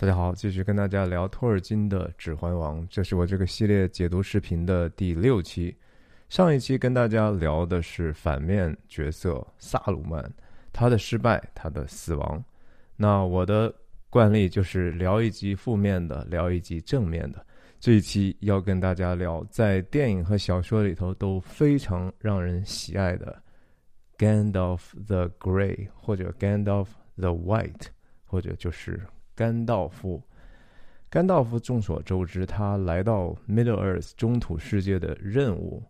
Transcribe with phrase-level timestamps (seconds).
[0.00, 5.76] 大家好，继续跟大家聊托尔金的《指环王》，这是我这个系列解读视频的第六期。
[6.28, 10.24] 上一期跟大家聊的是反面角色萨鲁曼，
[10.72, 12.44] 他的失败，他的死亡。
[12.94, 13.74] 那我的
[14.08, 17.44] 惯例就是聊一集负面的，聊一集正面的。
[17.80, 23.42] 这一期要跟大家聊，在电影和小说里头都非常让人喜爱的
[24.16, 26.86] Gandalf the Grey，或者 Gandalf
[27.16, 27.86] the White，
[28.24, 29.00] 或者就是
[29.38, 30.20] 甘道夫，
[31.08, 35.80] 甘道夫众所周知，他来到 Middle Earth 中土世界的任务，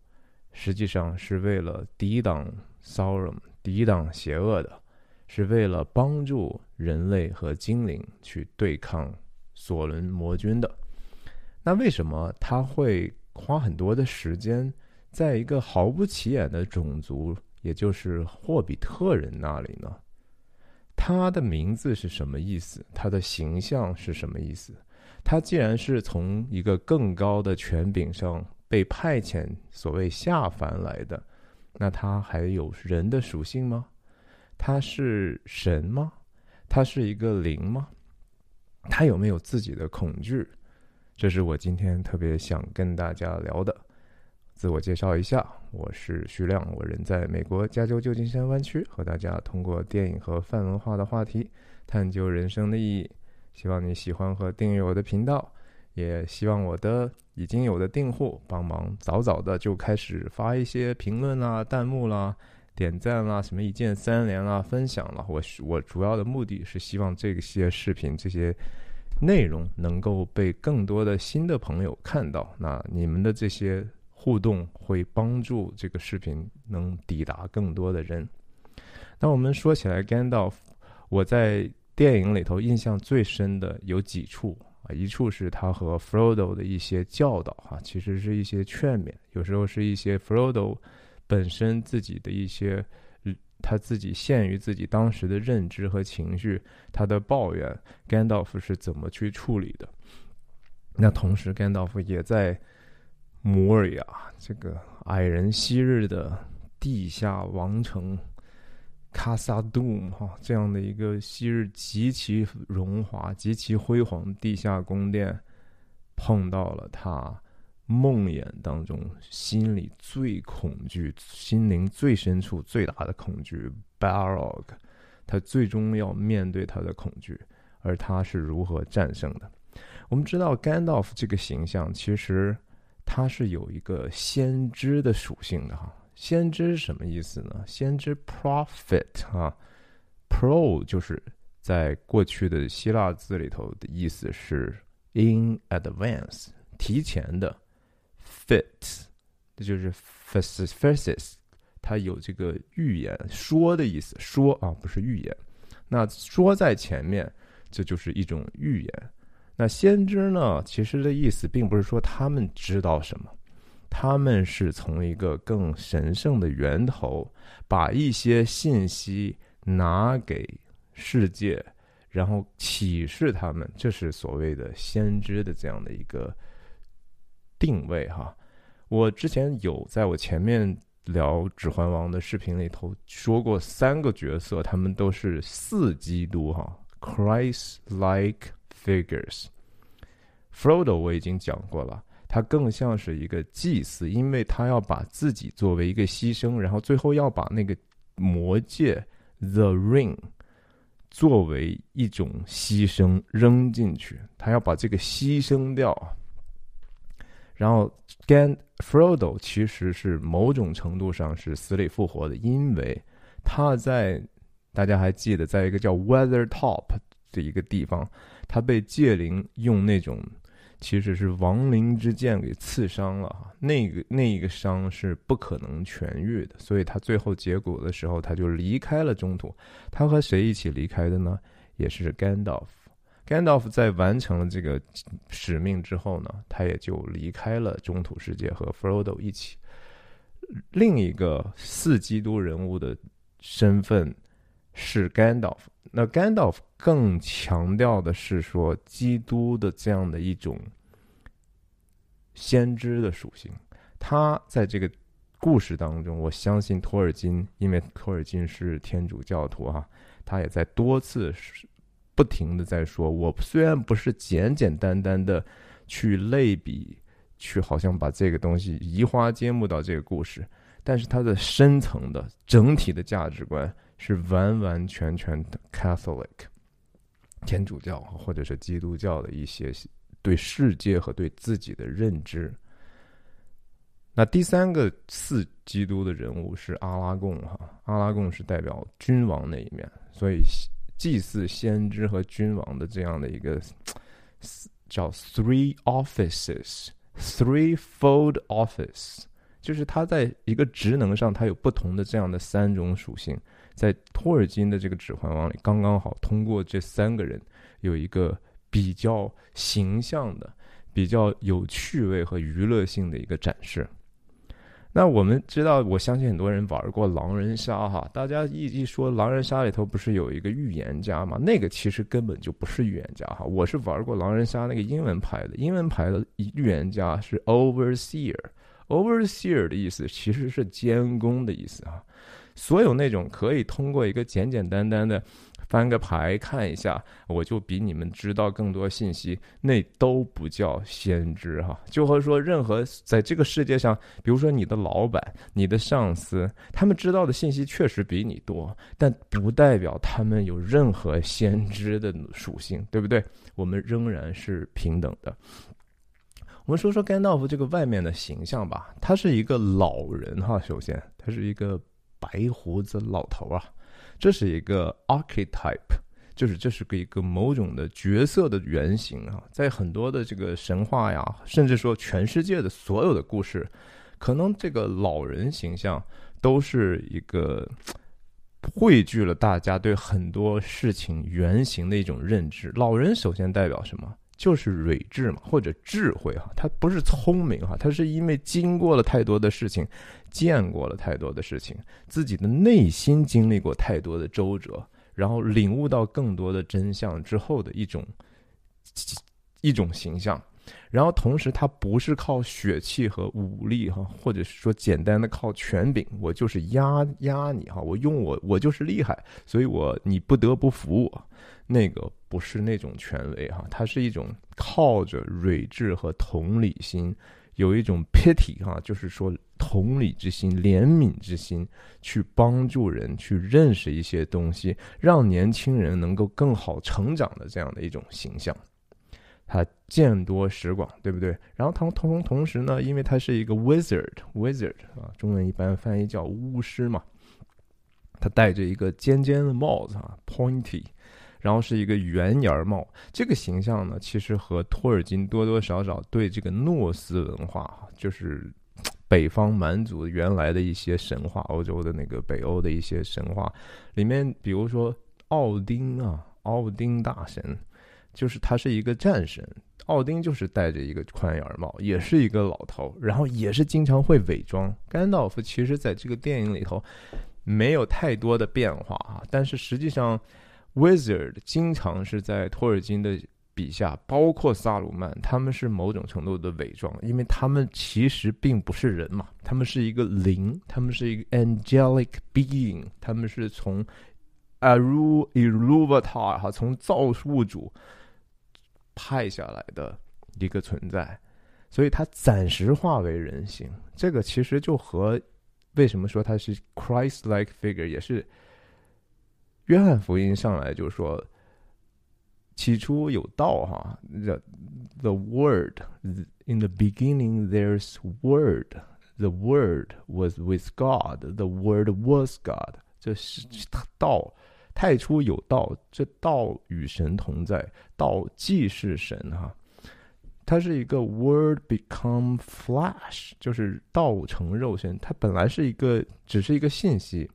[0.52, 2.46] 实际上是为了抵挡
[2.84, 4.78] Sauron，抵挡邪恶的，
[5.28, 9.10] 是为了帮助人类和精灵去对抗
[9.54, 10.70] 索伦魔君的。
[11.62, 14.70] 那为什么他会花很多的时间
[15.10, 19.90] 在一个毫不起眼的种族，也就是霍比特人那里呢？
[21.00, 22.84] 他的名字是什么意思？
[22.92, 24.74] 他的形象是什么意思？
[25.22, 31.22] 他既然是从一个更高的权柄上被派遣，所谓下凡来的，
[31.74, 33.86] 那他还有人的属性吗？
[34.58, 36.12] 他是神吗？
[36.68, 37.88] 他是一个灵吗？
[38.90, 40.46] 他有没有自己的恐惧？
[41.16, 43.74] 这是我今天特别想跟大家聊的。
[44.58, 51.48] 自我介绍一下，我是徐亮，我人在美国加州旧金山湾区，和大家通过电影和泛文化的话题
[51.86, 53.08] 探究人生的意义。
[53.54, 55.52] 希望你喜欢和订阅我的频道，
[55.94, 62.36] 也希望我的已经有的订户帮忙早早的就开始发一些评论啦、弹幕啦、
[62.74, 65.24] 点赞啦、什么一键三连啦、分享啦。
[65.28, 68.52] 我我主要的目的是希望这些视频这些
[69.20, 72.52] 内容能够被更多的新的朋友看到。
[72.58, 73.86] 那你们的这些。
[74.20, 78.28] 互动会帮助这个视频能抵达更多的人。
[79.20, 80.52] 那我们说起来 gandf
[81.08, 90.76] 我在电影里头印象最深的有几处啊，一处是他和 Frodo 的一些教导哈，其实是一些劝勉，有时候是一些 Frodo
[91.28, 92.84] 本身自己的一些
[93.62, 96.60] 他自己限于自己当时的认知和情绪，
[96.92, 97.72] 他的抱怨
[98.08, 99.88] gandf 是怎么去处理的？
[100.96, 102.60] 那同时 gandf 也在。
[103.48, 104.04] 摩尔亚，
[104.38, 106.38] 这个矮人昔日的
[106.78, 108.16] 地下王城，
[109.10, 115.34] 卡萨杜姆哈，这样的一个昔日极其荣华、极其辉煌地下宫殿，
[116.14, 117.34] 碰到了他
[117.86, 119.00] 梦魇当中
[119.30, 124.66] 心里最恐惧、心灵最深处最大的恐惧 Barog，
[125.26, 127.40] 他最终要面对他的恐惧，
[127.80, 129.50] 而他是如何战胜的？
[130.10, 132.54] 我们知道，Gandalf 这个形象其实。
[133.10, 137.64] 它是有一个先知的属性的哈，先知是什么意思呢？
[137.66, 139.56] 先知 prophet 哈
[140.28, 141.20] ，pro 就是
[141.62, 144.76] 在过去的希腊字里头的意思是
[145.14, 147.56] in advance 提前的
[148.22, 149.06] ，fit
[149.56, 151.38] 这就是 f a s i f a s i s
[151.80, 155.36] 它有这个预言说的意思，说啊不是预言，
[155.88, 157.32] 那说在前面，
[157.70, 159.10] 这就是一种预言。
[159.60, 160.62] 那先知呢？
[160.64, 163.28] 其实的意思并不是说他们知道什么，
[163.90, 167.28] 他们是从一个更神圣的源头，
[167.66, 170.48] 把一些信息拿给
[170.92, 171.60] 世界，
[172.08, 173.68] 然后启示他们。
[173.76, 176.32] 这是所谓的先知的这样的一个
[177.58, 178.32] 定位哈。
[178.88, 188.52] 我之前有在我前面聊《指环王》的视频里头说过，三个角色他们都是四基督哈，Christ-like。
[188.88, 197.76] Figures，Frodo 我已经讲过了，他更像是一个祭司，因为他要把自己作为一个牺牲，然后最后要把那个
[198.16, 199.04] 魔戒
[199.40, 200.16] The Ring
[201.10, 205.94] 作为一种牺牲扔进去，他要把这个牺牲掉。
[207.54, 207.92] 然后
[208.26, 213.02] Gan Frodo 其实是某种程度上是死里复活的，因为
[213.44, 214.22] 他在
[214.72, 216.84] 大家还记得，在一个叫 Weathertop
[217.32, 218.08] 的一个地方。
[218.48, 220.20] 他被戒灵用那种
[220.80, 229.54] 其实是亡灵之剑给刺伤了，哈那个那一个伤是不可能痊愈的，所以他最后结果的时候他就离开了中土。
[229.90, 231.38] 他和谁一起离开的呢？
[231.76, 232.66] 也是 Gandalf。
[233.26, 234.80] Gandalf 在完成了这个
[235.28, 239.58] 使命之后呢，他也就离开了中土世界，和 Frodo 一起。
[240.70, 242.96] 另一个四基督人物的
[243.40, 244.14] 身份
[244.78, 245.58] 是 Gandalf。
[245.90, 250.56] 那 Gandalf 更强调的是说，基督的这样的一种
[252.34, 253.50] 先知的属性。
[253.98, 254.88] 他在这个
[255.38, 259.84] 故事当中，我相信托尔金，因为托尔金是天主教徒哈，
[260.24, 261.34] 他也在多次
[262.14, 265.44] 不停的在说，我虽然不是简简单单的
[265.86, 266.96] 去类比，
[267.38, 270.46] 去好像把这个东西移花接木到这个故事，
[270.84, 276.46] 但是它的深层的整体的价值观是完完全全的 Catholic，
[277.44, 279.70] 天主教或者是基督教的一些
[280.22, 282.54] 对世界和对自己的认知。
[284.14, 290.40] 那第三个四基督的人物是阿拉贡哈，阿拉贡是代表君王那一面，所以
[290.96, 293.62] 祭祀、先知和君王的这样的一个
[294.88, 299.22] 叫 three offices，threefold office，
[299.60, 303.40] 就是他在一个职能上，他有不同的这样的三种属性，
[303.78, 307.40] 在托尔金的这个《指环王》里，刚刚好通过这三个人
[307.82, 308.36] 有一个
[308.70, 310.52] 比较形象的、
[310.92, 313.88] 比较有趣味和娱乐性的一个展示。
[314.90, 318.10] 那我们知道，我相信很多人玩过狼人杀哈。
[318.12, 321.38] 大家一一说狼人杀里头不是有一个预言家吗？
[321.40, 323.44] 那个其实根本就不是预言家哈。
[323.44, 332.02] 我是玩过狼人杀那个英文牌的，英文牌的预言家是 overseer，overseer 的意思其实是监工的意思哈。
[332.58, 335.22] 所有那种可以通过一个简简单单的。
[335.68, 341.78] 翻个牌看一下，我就比你们知道更多信息，那都不叫先知哈。
[341.90, 345.22] 就和说，任何在这个世界上，比如说你的老板、
[345.52, 353.22] 你的上司，他们知道的信息确实比你多，但不代表他们有任何先知的属性，对不对？
[353.54, 355.36] 我们仍然是平等的。
[356.64, 360.58] 我们说说甘道夫这个外面的形象吧，他是一个老人哈。
[360.60, 361.78] 首先，他是一个
[362.18, 363.62] 白胡子老头啊。
[364.18, 365.96] 这是一个 archetype，
[366.34, 373.68] 就是这是个一个某种的角色的原型啊，在很多的这个神话呀，甚至说全世界的所有的故事，
[374.18, 376.02] 可能这个老人形象
[376.40, 377.68] 都是一个
[378.74, 382.72] 汇聚了大家对很多事情原型的一种认知。
[382.74, 384.12] 老人首先代表什么？
[384.36, 389.84] 就是睿智嘛，或者智慧哈，他不是聪明哈，他是因为经过了太多的事情，
[390.30, 391.76] 见过了太多的事情，
[392.06, 394.84] 自己的内心经历过太多的周折，
[395.14, 398.06] 然后领悟到更多的真相之后的一种
[399.60, 400.40] 一种形象。
[400.90, 411.24] 然后同时，他不是靠血气和武力哈，或者是说简单的靠权柄，我就是压压你哈，我用我我就是厉害，所以我你不得不服我。
[411.66, 417.14] 那个不是那种权威哈，它是一种靠着睿智和同理心，
[417.58, 421.66] 有一种 pity 哈，就是说同理之心、怜悯之心，
[422.00, 428.56] 去帮助人去认识一些东西，让年轻人能够更好成长的这样的一种形象。
[429.44, 431.36] 他见多识广，对不对？
[431.56, 437.02] 然后同同同时呢，因为他是一个 wizard，wizard 啊，中文一般翻译叫巫师嘛，
[438.20, 440.84] 他戴着一个尖尖的帽子啊，pointy。
[441.40, 448.52] 然后是一个圆檐帽，这个形象呢，其实和托尔金多多少少对这个诺斯文化，就是
[449.06, 453.52] 北方蛮族原来的一些神话，欧洲的那个北欧的一些神话
[453.94, 454.92] 里面，比如说
[455.28, 457.56] 奥丁啊，奥丁大神，
[458.12, 459.48] 就是他是一个战神，
[459.86, 464.74] 奥丁就是戴着一个宽檐帽，也是一个老头，然后也是经常会伪装。
[464.88, 466.82] 甘道夫其实在这个电影里头
[467.44, 470.20] 没有太多的变化啊，但是实际上。
[470.78, 473.20] Wizard 经常是在托尔金的
[473.52, 483.84] 笔下，包括萨鲁曼，他们是某种程度的伪装，因为他们其实并不是人嘛，他们是一个灵，他们是一个 angelic being，他们是从
[484.60, 487.72] Aru Iluvatar 哈，从造物主
[488.94, 489.98] 派下来的
[490.38, 491.18] 一个存在，
[491.68, 493.68] 所以他暂时化为人形。
[493.96, 495.20] 这个其实就和
[495.74, 498.24] 为什么说他是 Christ-like figure 也是。
[499.68, 501.22] 约翰福音上来就说
[502.56, 504.40] ：“起初有道，哈，the
[504.98, 505.82] the word
[506.46, 508.68] in the beginning there's word,
[509.18, 512.76] the word was with God, the word was God。
[512.98, 513.46] 这是
[513.98, 514.32] 道，
[514.74, 519.54] 太初有道，这道与神同在，道既是神，哈，
[520.46, 524.98] 它是一个 word become flesh，就是道成肉身。
[524.98, 527.30] 它本来是一个，只是一个信息，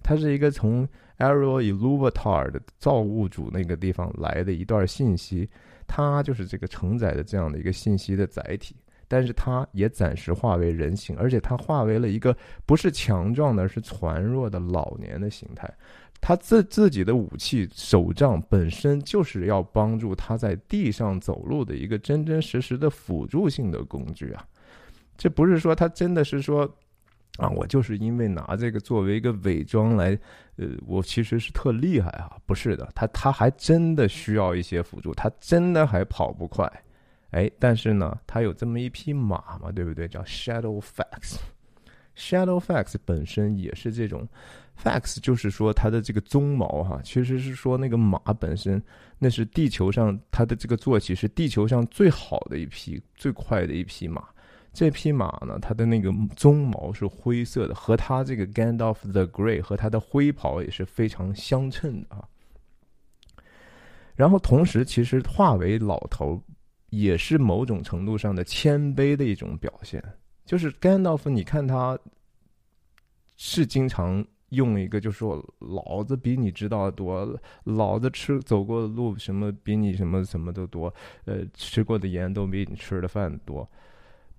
[0.00, 0.88] 它是一个从。”
[1.22, 5.48] Ariel Iluvatar 的造物主那个地方来的一段信息，
[5.86, 8.74] 它就是这个承载的这样的一个信息的载体，
[9.06, 12.36] 但是它也暂时化为人形，而且它化为了一个
[12.66, 15.72] 不是强壮的，是孱弱的老年的形态。
[16.20, 24.44] 他自自己的武器手杖本身就是要帮助他在地上走路的一个真真实实的辅助性的工具啊，
[25.16, 26.68] 这不是说他真的是说。
[27.38, 30.18] 啊，我就是因为拿这个作为一个伪装来，
[30.56, 36.70] 呃，我其实是特厉害啊，不是的，他他还真的需要一些辅助，他真的还跑不快，
[37.30, 40.06] 哎，但是呢，他有这么一匹马嘛，对不对？
[40.06, 44.28] 叫 Shadow Fax，Shadow Fax 本身也是这种
[44.82, 48.82] ，Fax 就是说它的这个鬃毛哈，其实是说那个马本身，
[49.18, 54.22] 那是地球上它的这个坐骑是地球上最好的一匹最快的一匹马。
[54.72, 62.26] 这匹马呢，它的那个鬃毛是灰色的，和它这个 Gandalf the Grey 和它的灰袍也是非常相称的啊。
[64.14, 66.42] 然后同时，其实化为老头
[66.90, 70.02] 也是某种程度上的谦卑的一种表现。
[70.44, 71.98] 就是 Gandalf，你看他
[73.36, 80.92] 是经常用一个，就是说老子比你知道的多，老子吃走过的路什么比你什么什么都多，
[81.24, 83.68] 呃，吃过的盐都比你吃的饭多。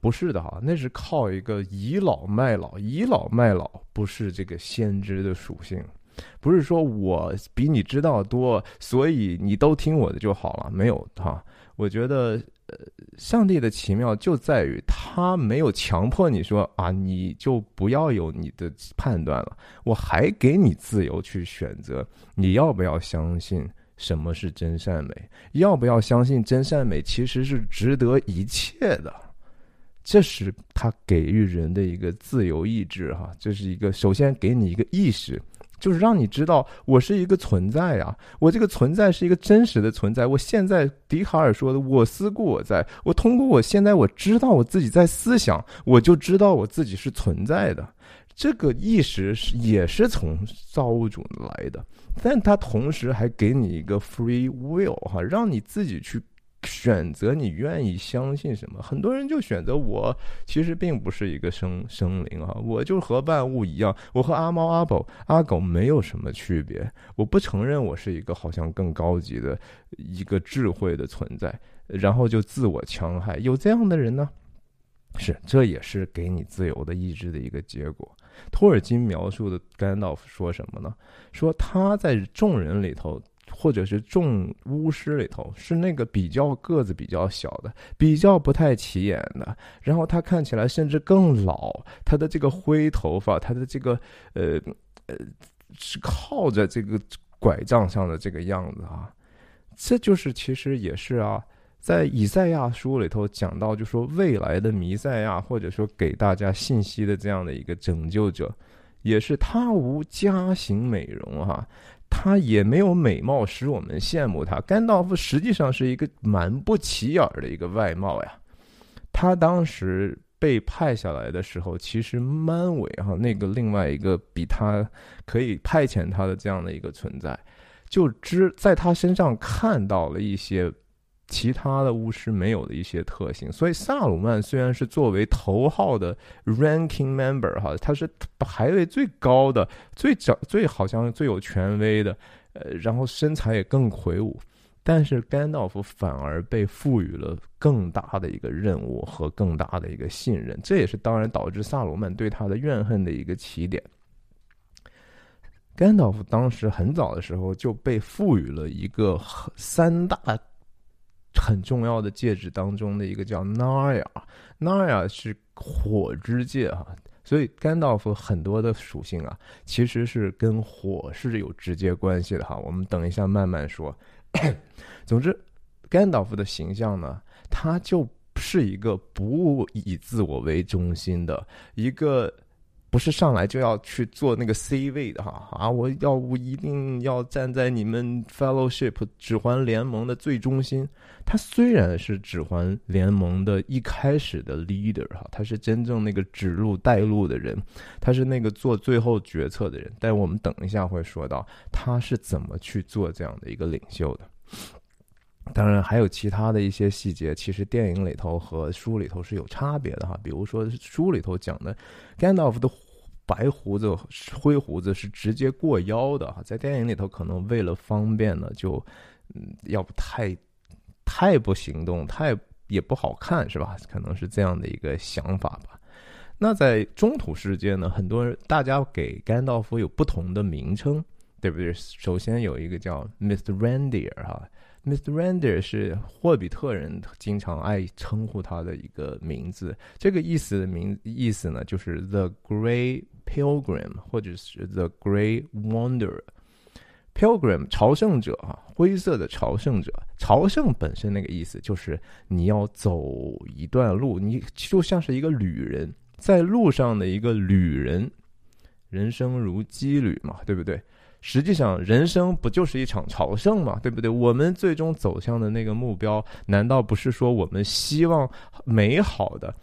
[0.04, 5.82] 不是的哈，那是靠一个倚老卖老，倚老卖老不是这个先知的属性，
[6.42, 11.42] 不是说我比你知道多，所以你都听我的就好了，没有哈。
[11.78, 12.34] 我觉得，
[12.68, 12.78] 呃，
[13.18, 22.06] 上帝的奇妙就在于他没有强迫你说啊，你就不要有你的判断了，我还给你自由去选择，
[22.36, 29.16] 你要不要相信什么是真善美，要不要相信真善美其实是值得一切的。
[30.04, 35.42] 这是他给予人的一个自由意志，哈，这是一个首先给你一个意识，
[35.80, 40.28] 就是让你知道我是一个存在啊，我这个存在是一个真实的存在。
[40.28, 47.88] 我现在笛卡尔说的“我思故我在”，我通过我现在我知道我自己在思想，我就知道我自己是存在的。
[48.36, 50.38] 这个意识是也是从
[50.70, 51.86] 造物主来的，
[52.22, 56.22] 但他同时还给你一个 free will，哈，让你自己去。
[56.66, 60.16] 选择你愿意相信什么，很多人就选择我，
[60.46, 69.60] 其实并不是一个生生灵啊，我就和万物一样，我和阿猫阿狗阿狗没有什么区别，我不承认我是一个好像更高级的
[69.92, 71.54] 一个智慧的存在，
[71.88, 74.30] 然后就自我戕害，有这样的人呢？
[75.20, 78.16] 是，这也是给你自由的意志的一个结果。
[78.52, 80.94] 托尔金描述的甘道夫说什么呢？
[81.32, 83.22] 说他在众人里头。
[83.56, 91.72] 或者是众巫师里头是那个比较个子比较小的，比较不太起眼的，然后他看起来甚至更老，
[92.04, 94.00] 他的这个灰头发，他的这个
[94.34, 94.60] 呃
[95.06, 95.16] 呃
[95.78, 97.00] 是靠着这个
[97.40, 99.14] 拐杖上的这个样子啊，
[99.76, 101.44] 这就是其实也是啊，
[101.80, 108.54] 在以赛亚书里头讲到，就说未来的弥赛亚，或者说给大家信息的这样的一个拯救者，
[109.02, 111.68] 也是他无家型美容哈。
[112.16, 114.62] 他也没有美貌使我们羡慕他。
[114.62, 118.34] 甘道夫实际上是一个蛮不起眼的一个外貌呀。
[119.12, 124.88] 他当时被派下来的时候，其实曼伟哈那个另外一个比他
[125.26, 127.38] 可以派遣他的这样的一个存在，
[127.90, 130.72] 就只在他身上看到了一些。
[131.34, 142.16] 其他的巫师没有的一些特性，所以萨鲁曼虽然是作为头号的 ranking member 哈，他是排位最高的、最长、最好像最有权威的，
[142.54, 144.40] 呃，然后身材也更魁梧，
[144.84, 153.82] 但是甘道夫反而被赋予了更大的一个任务和更大的一个信任，这也是当然导致萨鲁曼对他的怨恨的一个起点。
[155.76, 159.20] 甘道夫当时很早的时候就被赋予了一个
[159.56, 160.20] 三大。
[161.36, 166.86] 很重要的戒指当中的一个叫 Naya，Naya 是火之戒哈，
[167.24, 172.58] 所以甘道夫很多的属性啊，其实是跟火是有直接关系的哈。
[172.58, 173.96] 我们等一下慢慢说。
[175.06, 175.38] 总之，
[175.90, 182.34] 甘道夫的形象呢，他就是一个不以自我为中心的一个。
[182.94, 185.68] 不是上来就要去做那个 C 位的哈啊！
[185.68, 190.88] 我要不一定要站在你们 Fellowship 指环联盟的最中心。
[191.26, 197.60] 他虽然是指环联盟的一开始的 leader 哈，他是真正那个指路带路的人，
[198.00, 199.92] 他是那个做最后决策的人。
[200.00, 204.30] 但我们等一下会说到他是怎么去做这样的一个领袖的。
[205.54, 210.18] 当然还有其他的一些细节，其实电影里头和书里头是有差别的哈。
[210.24, 211.76] 比如说书里头讲的
[212.18, 212.70] ，Gandalf 的
[213.26, 213.94] 白胡子、
[214.34, 218.84] 灰胡子是直接过腰的哈，在电影里头可能为了方便呢，就
[219.36, 220.36] 嗯，要不太
[221.04, 222.36] 太不行动，太
[222.68, 223.76] 也不好看是吧？
[223.90, 225.80] 可能是这样的一个想法吧。
[226.38, 231.04] 那在中土世界呢，很多人大家给甘道夫有不同的名称，
[231.40, 231.72] 对不对？
[231.74, 233.58] 首先有一个叫 Mr.
[233.58, 234.42] Reindeer 哈。
[234.86, 235.14] Mr.
[235.14, 239.76] Render 是霍比特人经常爱称呼他的一个名字。
[239.98, 246.22] 这个意思的名意思呢，就是 The Grey Pilgrim，或者是 The Grey Wanderer。
[247.16, 249.94] Pilgrim 朝圣者啊，灰色的朝圣者。
[250.18, 251.98] 朝圣本身那个意思就是
[252.28, 253.02] 你要走
[253.48, 258.12] 一段路，你就像是一个旅人，在路上的一个旅人。
[258.90, 260.80] 人生如羁旅嘛，对不对？
[261.26, 264.10] 实际上，人生不就是一场朝圣嘛，对不对？
[264.10, 268.30] 我们最终走向的那个目标，难道不是说我们希望
[268.66, 269.56] 美好的？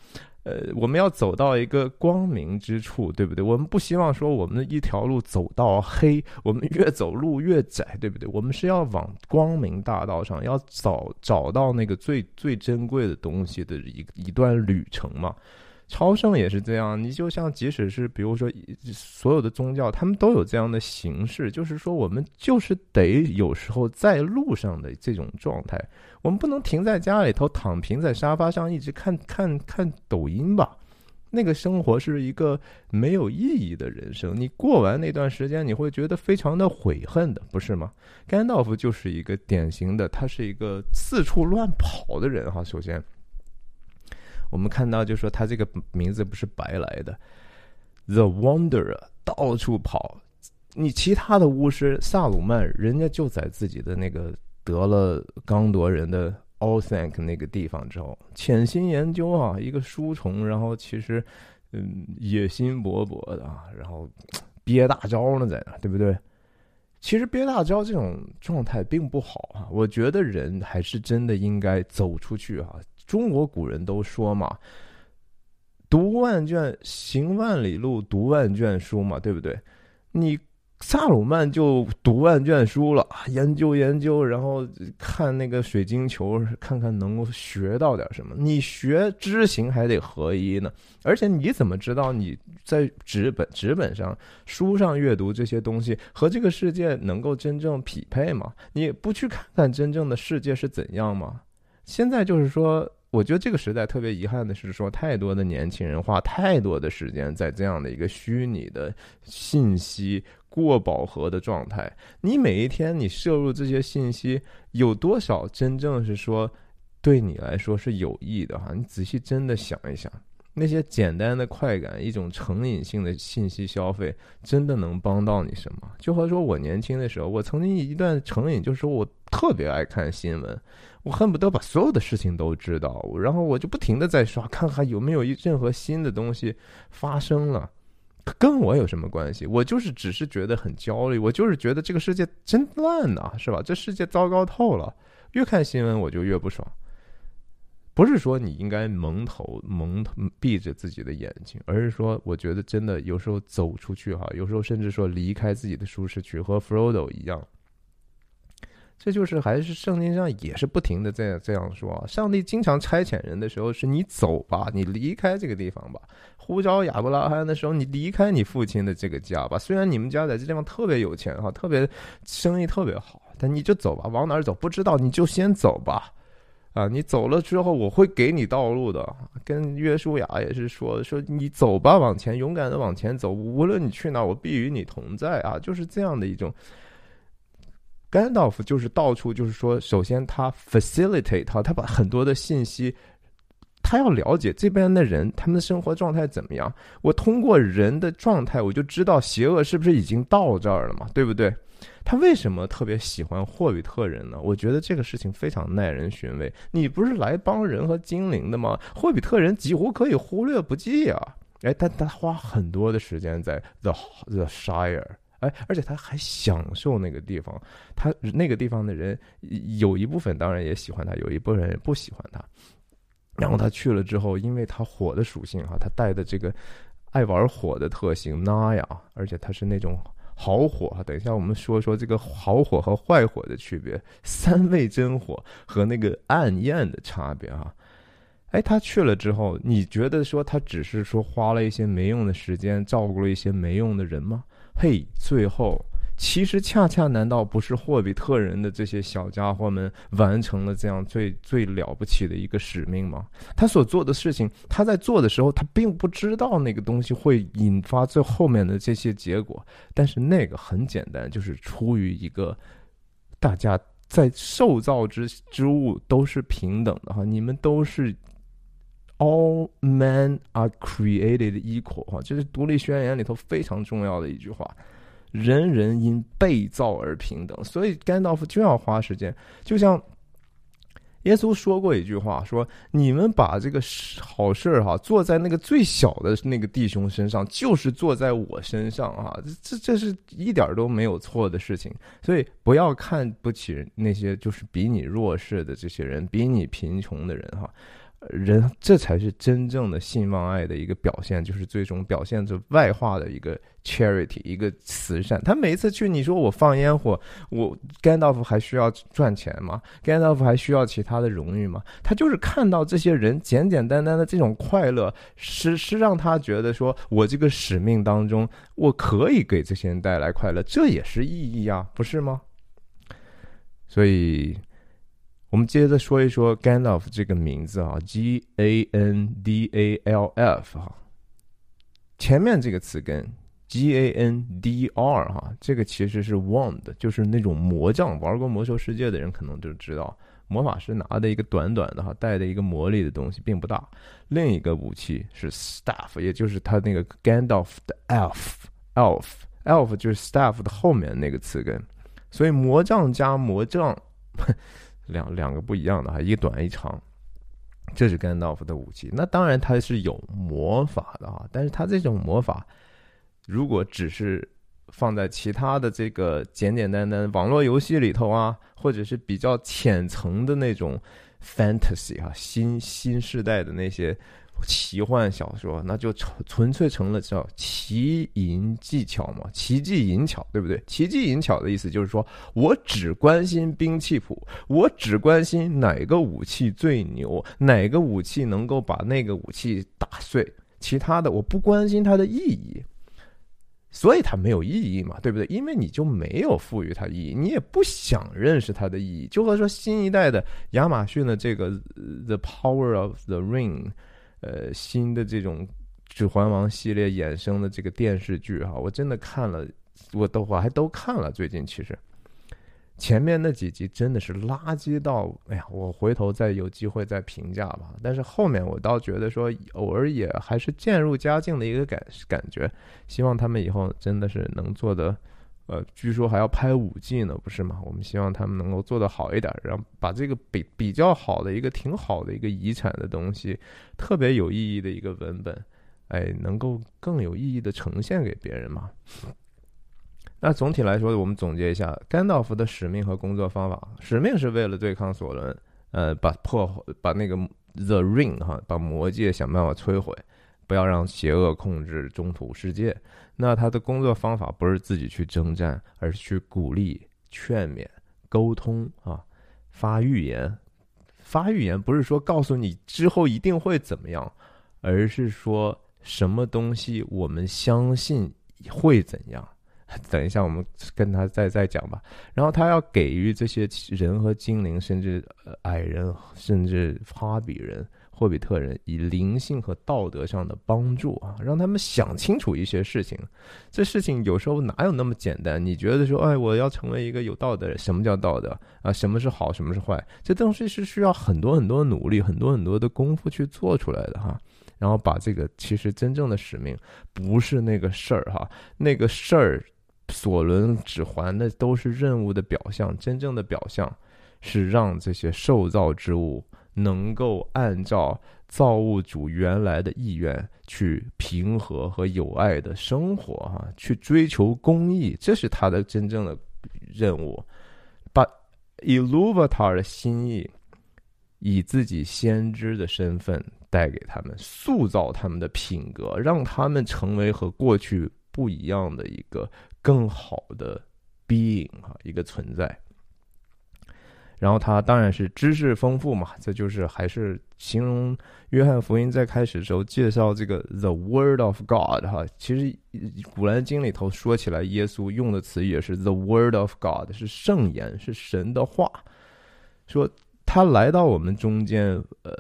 [0.45, 3.45] 呃，我们要走到一个光明之处，对不对？
[3.45, 8.26] 我们不希望说我们一条路走到黑，我们越走路越窄，对不对？
[8.33, 15.37] 我们是要往光明大道上，要找找到那个最最珍贵的东西的一一段旅程嘛。
[15.90, 18.49] 超圣也是这样，你就像即使是比如说
[18.92, 25.76] 所有的宗教，他们都有这样的形式，就是说我们就是得有时候在路上的这种状态，
[26.23, 30.76] 我们不能停在家里头躺平在沙发上一直看看看抖音吧，
[31.28, 32.59] 那个生活是一个
[32.90, 37.90] 没有意义的人生，你过完那段时间你会觉得非常的悔恨的，不是吗？
[38.28, 43.02] 甘道夫就是一个典型的，他是一个四处乱跑的人哈，首先。
[44.50, 47.19] 我们看到，就说他这个名字不是白来的
[48.07, 50.21] ，The Wanderer，到处跑。
[50.75, 61.25] 你其他的巫师萨鲁曼，人家就在自己的那个得了刚铎人的 Allthank 那个地方之后，潜心研究啊，一个书虫，然后其实
[61.73, 64.09] 嗯野心勃勃的啊，然后
[64.62, 66.16] 憋大招呢在那，对不对？
[67.00, 72.76] 其实憋大招这种状态并不好啊，我觉得人还是真的应该走出去啊。
[73.11, 74.57] 中国古人都说嘛
[75.90, 79.59] ，“读万卷，行万里路，读万卷书”嘛，对不对？
[80.12, 80.38] 你
[80.79, 84.64] 萨鲁曼就读万卷书了，研究研究，然后
[84.97, 88.37] 看那个水晶球，看看能够学到点什么。
[88.38, 98.52] 你学知行还得合一呢，而且你怎么知道你在纸本纸本上书上阅读这些东西和这个世界能够真正匹配吗？
[98.73, 101.40] 你不去看看真正的世界是怎样吗？
[101.85, 102.88] 现在就是说。
[103.11, 111.93] 我觉得这个时代特别遗憾的是，说太多的年轻人花太多的时间在这样的一个虚拟的信息过饱和的状态。
[112.21, 114.41] 你每一天你摄入这些信息，
[114.73, 116.49] 有多少真正是说
[117.00, 118.56] 对你来说是有益的？
[118.58, 120.11] 哈，你仔细真的想一想。
[120.52, 125.91] 那些简单的快感，一种成瘾性的信息消费，真的能帮到你什么？
[125.99, 130.61] 就和说我年轻的时候，我曾经一段成瘾，就是我特别爱看新闻，
[131.02, 136.54] 我恨不得把所有的事情都知道，然后我就不停的在刷，看看有没有一任何新的东西
[136.91, 137.71] 发生了，
[138.39, 139.47] 跟我有什么关系？
[139.47, 143.63] 我就是只是觉得很焦虑，我就是觉得这个世界真烂呐，是吧？
[143.63, 144.95] 这世界糟糕透了，
[145.32, 146.67] 越看新闻我就越不爽。
[147.95, 157.43] 不是说你应该蒙头蒙头闭着自己的眼睛，而是说，我觉得真的有时候走出去哈，有时候甚至说离开自己的舒适区，和 Frodo 一样。
[159.02, 165.99] 这就是还是圣经上也是不停的在这样说，上帝经常差遣人的时候是你走吧，你离开这个地方吧。
[166.36, 169.58] 呼召亚伯拉罕的时候，你离开你父亲的这个家吧。
[169.58, 171.89] 虽然你们家在这地方特别有钱哈，特别
[172.26, 176.13] 生意特别好，但你就走吧，往哪儿走不知道，你就先走吧。
[176.75, 179.17] 啊，你走了之后，我会给你道路的。
[179.45, 186.52] 跟约书亚也是说，说你走吧，往前，勇敢的往前走，无论你去哪，我必与你同在啊，就是这样的一种。
[188.10, 192.94] 甘道夫就是到处就是说，首先他 facilitate 他，他把很多的信息，
[193.82, 196.73] 他要了解这边的人他们的生活状态怎么样。
[197.02, 201.54] 我通过人的状态，我就知道邪恶是不是已经到这儿了嘛，对不对？
[202.04, 204.38] 他为什么特别喜欢霍比特人呢？
[204.42, 206.52] 我觉得这个事情非常耐人寻味。
[206.73, 208.78] 你不是来帮人和精灵的吗？
[208.94, 211.18] 霍比特人几乎可以忽略不计啊！
[211.62, 213.94] 哎，但他花很多的时间在 the
[214.26, 215.04] the shire，
[215.41, 217.61] 哎，而且他还享受那个地方。
[217.95, 219.19] 他那个地方的人
[219.79, 222.43] 有一部分当然也喜欢他，有一部分人不喜欢他。
[223.37, 226.55] 然后他去了之后，因为他火的属性哈，他带的这个
[227.11, 229.99] 爱玩火的特性，那呀，而且他是那种。
[230.43, 237.75] 好火哈，等一下我们说说这个好火和坏火的区别，三味真火和那个暗焰的差别啊。
[238.53, 244.43] 哎，他去了之后，你觉得说他只是说花了一些没用的时间，照顾了一些没用的人吗？
[244.82, 245.84] 嘿，最后。
[246.16, 253.26] 其实恰恰难道不是霍比特人的这些小家伙们完成了这样最最了不起的一个使命吗？
[253.54, 259.66] 他所做的事情，他在做的时候，他并不知道那个东西会引发最后面的这些结果。
[259.93, 262.56] 但是那个很简单，就是出于一个
[263.38, 268.14] 大家在受造之之物都是平等的哈，你们都是
[269.21, 274.69] all men are created equal 哈，这是独立宣言里头非常重要的一句话，
[275.30, 280.02] 人人因被造而平等，所以甘道夫就要花时间，就像。
[281.25, 283.78] 耶稣说过一句话，说：“你们把这个
[284.19, 289.39] 好事儿哈，做在那个最小的那个弟兄身上，就是做在我身上啊！
[289.61, 291.93] 这这是一点都没有错的事情。
[292.23, 297.69] 所以不要看不起那些就是比你弱势的这些人，比你贫穷的人哈。”
[298.28, 305.41] 人，这才是真正的信望爱的一个表现，就是最终表现着外化的一个 charity，一个慈善。
[305.43, 309.80] 他每一次去，你说我放烟火，我甘道夫还需要赚钱吗？
[310.02, 311.83] 甘道夫还需要其他的荣誉吗？
[312.02, 322.43] 他就是看到这些人简简单单的这种快乐，是是让他觉得说，我这个使命当中，我可以给这些人带来快乐，这也是意义啊，不是吗？
[323.89, 324.59] 所以。
[325.50, 330.95] 我们接着说一说 Gandalf 这个名字啊，G A N D A L F 哈，
[332.19, 333.28] 前面这个词根
[333.67, 343.84] G A N D R 哈，这个其实是 Wand，就是那种魔杖，玩过魔兽世界的人可能就知道，魔法师拿的一个短短的哈，带的一个魔力的东西并不大。
[344.28, 351.82] 另一个武器是 Staff，也就是他那个 Gandalf 的 Elf，Elf，Elf 就是 Staff 的后面那个词根，
[352.30, 354.00] 所以魔杖加魔杖。
[355.10, 357.00] 两两个不一样的哈，一短一长，
[357.94, 359.10] 这是甘道夫的武器。
[359.12, 362.66] 那当然他是有魔法的啊，但是他这种魔法，
[363.46, 364.49] 如果只是
[364.88, 371.00] 放在其他的这个简简单单网络游戏里头啊，或者是比较浅层的那种
[371.44, 374.16] fantasy 哈，新新时代的那些。
[374.66, 380.82] 奇幻小说，那就纯纯粹成了叫奇淫技巧嘛，奇技淫巧，对不对？
[380.86, 390.46] 奇技淫巧的意思就是说，我只关心兵器谱，我只关心哪个武器最牛，哪个武器能够把那个武器打碎，
[390.78, 392.82] 其他的我不关心它的意义，
[393.90, 395.46] 所以它没有意义嘛，对不对？
[395.46, 399.26] 因为你就没有赋予它意义，你也不想认识它的意义。
[399.28, 401.70] 就和说新一代的亚马逊的这个
[402.26, 403.90] The Power of the Ring。
[404.41, 405.67] 呃，新的这种
[406.07, 409.67] 《指环王》系列衍生的这个电视剧哈，我真的看了，
[410.13, 411.31] 我都我还都看了。
[411.31, 411.99] 最近其实
[412.97, 417.95] 前面那几集真的是垃圾到，哎呀，我回头再有机会再评价吧。
[418.03, 422.71] 但是后面我倒觉得说，偶尔也还是渐入佳境的一个感感觉。
[423.09, 425.17] 希望他们以后真的是能做的。
[425.71, 427.80] 呃，据说还要拍五季呢，不是吗？
[427.85, 433.56] 我们希望他们能够做得好一点，然后把这个比比较好的一个挺好的一个遗产的东西，
[433.97, 435.65] 特别有意义的一个文本，
[436.09, 438.91] 哎，能够更有意义的呈现给别人嘛。
[440.41, 445.56] 那总体来说，我们总结一下，甘道夫的使命和工作方法：使命是为了对抗索伦，
[445.93, 447.37] 呃，把破把那个
[447.75, 450.13] The Ring 哈，把魔戒想办法摧毁。
[450.71, 452.97] 不要让邪恶控制中土世界。
[453.35, 457.85] 那他的工作方法不是自己去征战，而是去鼓励、劝勉、
[458.28, 459.21] 沟通啊，
[459.73, 460.56] 发预言。
[461.19, 464.33] 发预言不是说告诉你之后一定会怎么样，
[464.80, 468.33] 而是说什么东西我们相信
[468.69, 469.47] 会怎样。
[470.09, 472.00] 等一下，我们跟他再再讲吧。
[472.33, 475.21] 然后他要给予这些人和精灵，甚至
[475.63, 477.85] 矮人，甚至哈比人。
[478.21, 483.19] 霍比特人以灵性和道德上的帮助啊，让他们想清楚一些事情。
[483.71, 485.65] 这事情有时候哪有那么简单？
[485.65, 488.93] 你觉得说，哎，我要成为一个有道德人，什么叫道德啊？
[488.93, 490.06] 什么是好，什么是坏？
[490.23, 494.39] 这东西是需要很多很多努力，很多很多的功夫去做出来的哈。
[494.76, 496.76] 然后把这个，其实真正的使命
[497.15, 499.65] 不是那个事儿哈，那个事儿，
[500.11, 503.91] 索伦指环那都是任务的表象，真正的表象
[504.43, 506.45] 是让这些受造之物。
[506.75, 516.37] 能够按照造物主原来的意愿去平和和有爱的生活，哈，去追求公益，这是他的真正的
[516.93, 517.43] 任务。
[518.13, 518.26] 把
[518.78, 520.49] Iluvatar 的心意，
[521.39, 529.50] 以自己先知的身份带给他们，塑造他们的品格，让他们成为和过去不一样的一个
[529.83, 530.80] 更好的
[531.28, 532.78] being 哈，一个存在。
[534.41, 538.17] 然后他当然是知识丰富嘛，这就是还是形容
[538.49, 542.75] 约翰福音在开始的时候介绍这个 the word of God 哈，其实
[543.35, 548.91] 古兰经里头说起来，耶稣用的词也是 the word of God，是圣言，是神的话，
[549.87, 550.11] 说
[550.47, 552.33] 他来到我们中间，呃，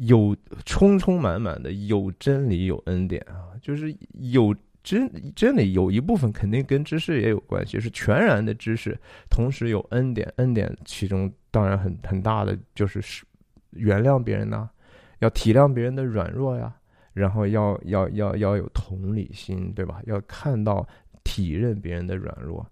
[0.00, 13.24] 有充充满满的有真理有恩典啊，就是有真真的有一部分肯定跟知识也有关系，是全然的知识，同时有恩典，恩典其中当然很很大的就是是
[13.70, 14.68] 原谅别人呐，
[15.18, 16.74] 要体谅别人的软弱呀，
[17.12, 20.00] 然后要要要要有同理心，对吧？
[20.06, 20.86] 要看到
[21.22, 22.66] 体认别人的软弱。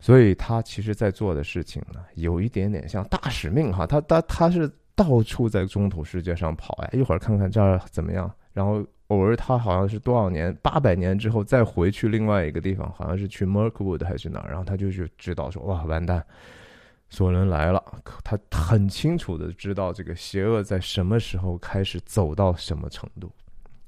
[0.00, 16.24] 所以他其实在做的事情呢，有一点点像大使命哈，他他他是到处在中土世界上跑呀，一会儿看看这儿怎么样，然后偶尔他好像是多少年八百年之后再回去另外一个地方，好像是去 Merkwood 还是哪儿，然后他就去知道说哇完蛋，
[17.10, 17.82] 索伦来了，
[18.24, 23.30] 他很清楚的知道这个邪恶在什么时候开始走到什么程度，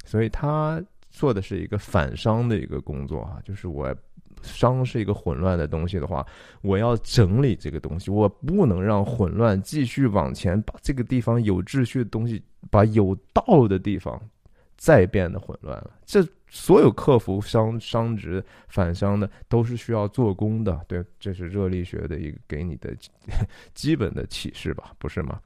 [0.04, 3.94] 所以他做的是一个反商的一个工作哈，就是我。
[4.42, 6.26] 商是一个混乱的东西的话，
[6.60, 14.20] 我要整理这个东西，我不能让混乱继续往前，把这个地方有秩序的东西，把有道的地方
[14.84, 15.90] 再变得混乱了。
[16.04, 20.78] 这所有克服商商值反商的，都是需要做工的。
[20.86, 22.94] 对，这是热力学的一个给你的
[23.72, 25.40] 基本的启示吧，不是吗？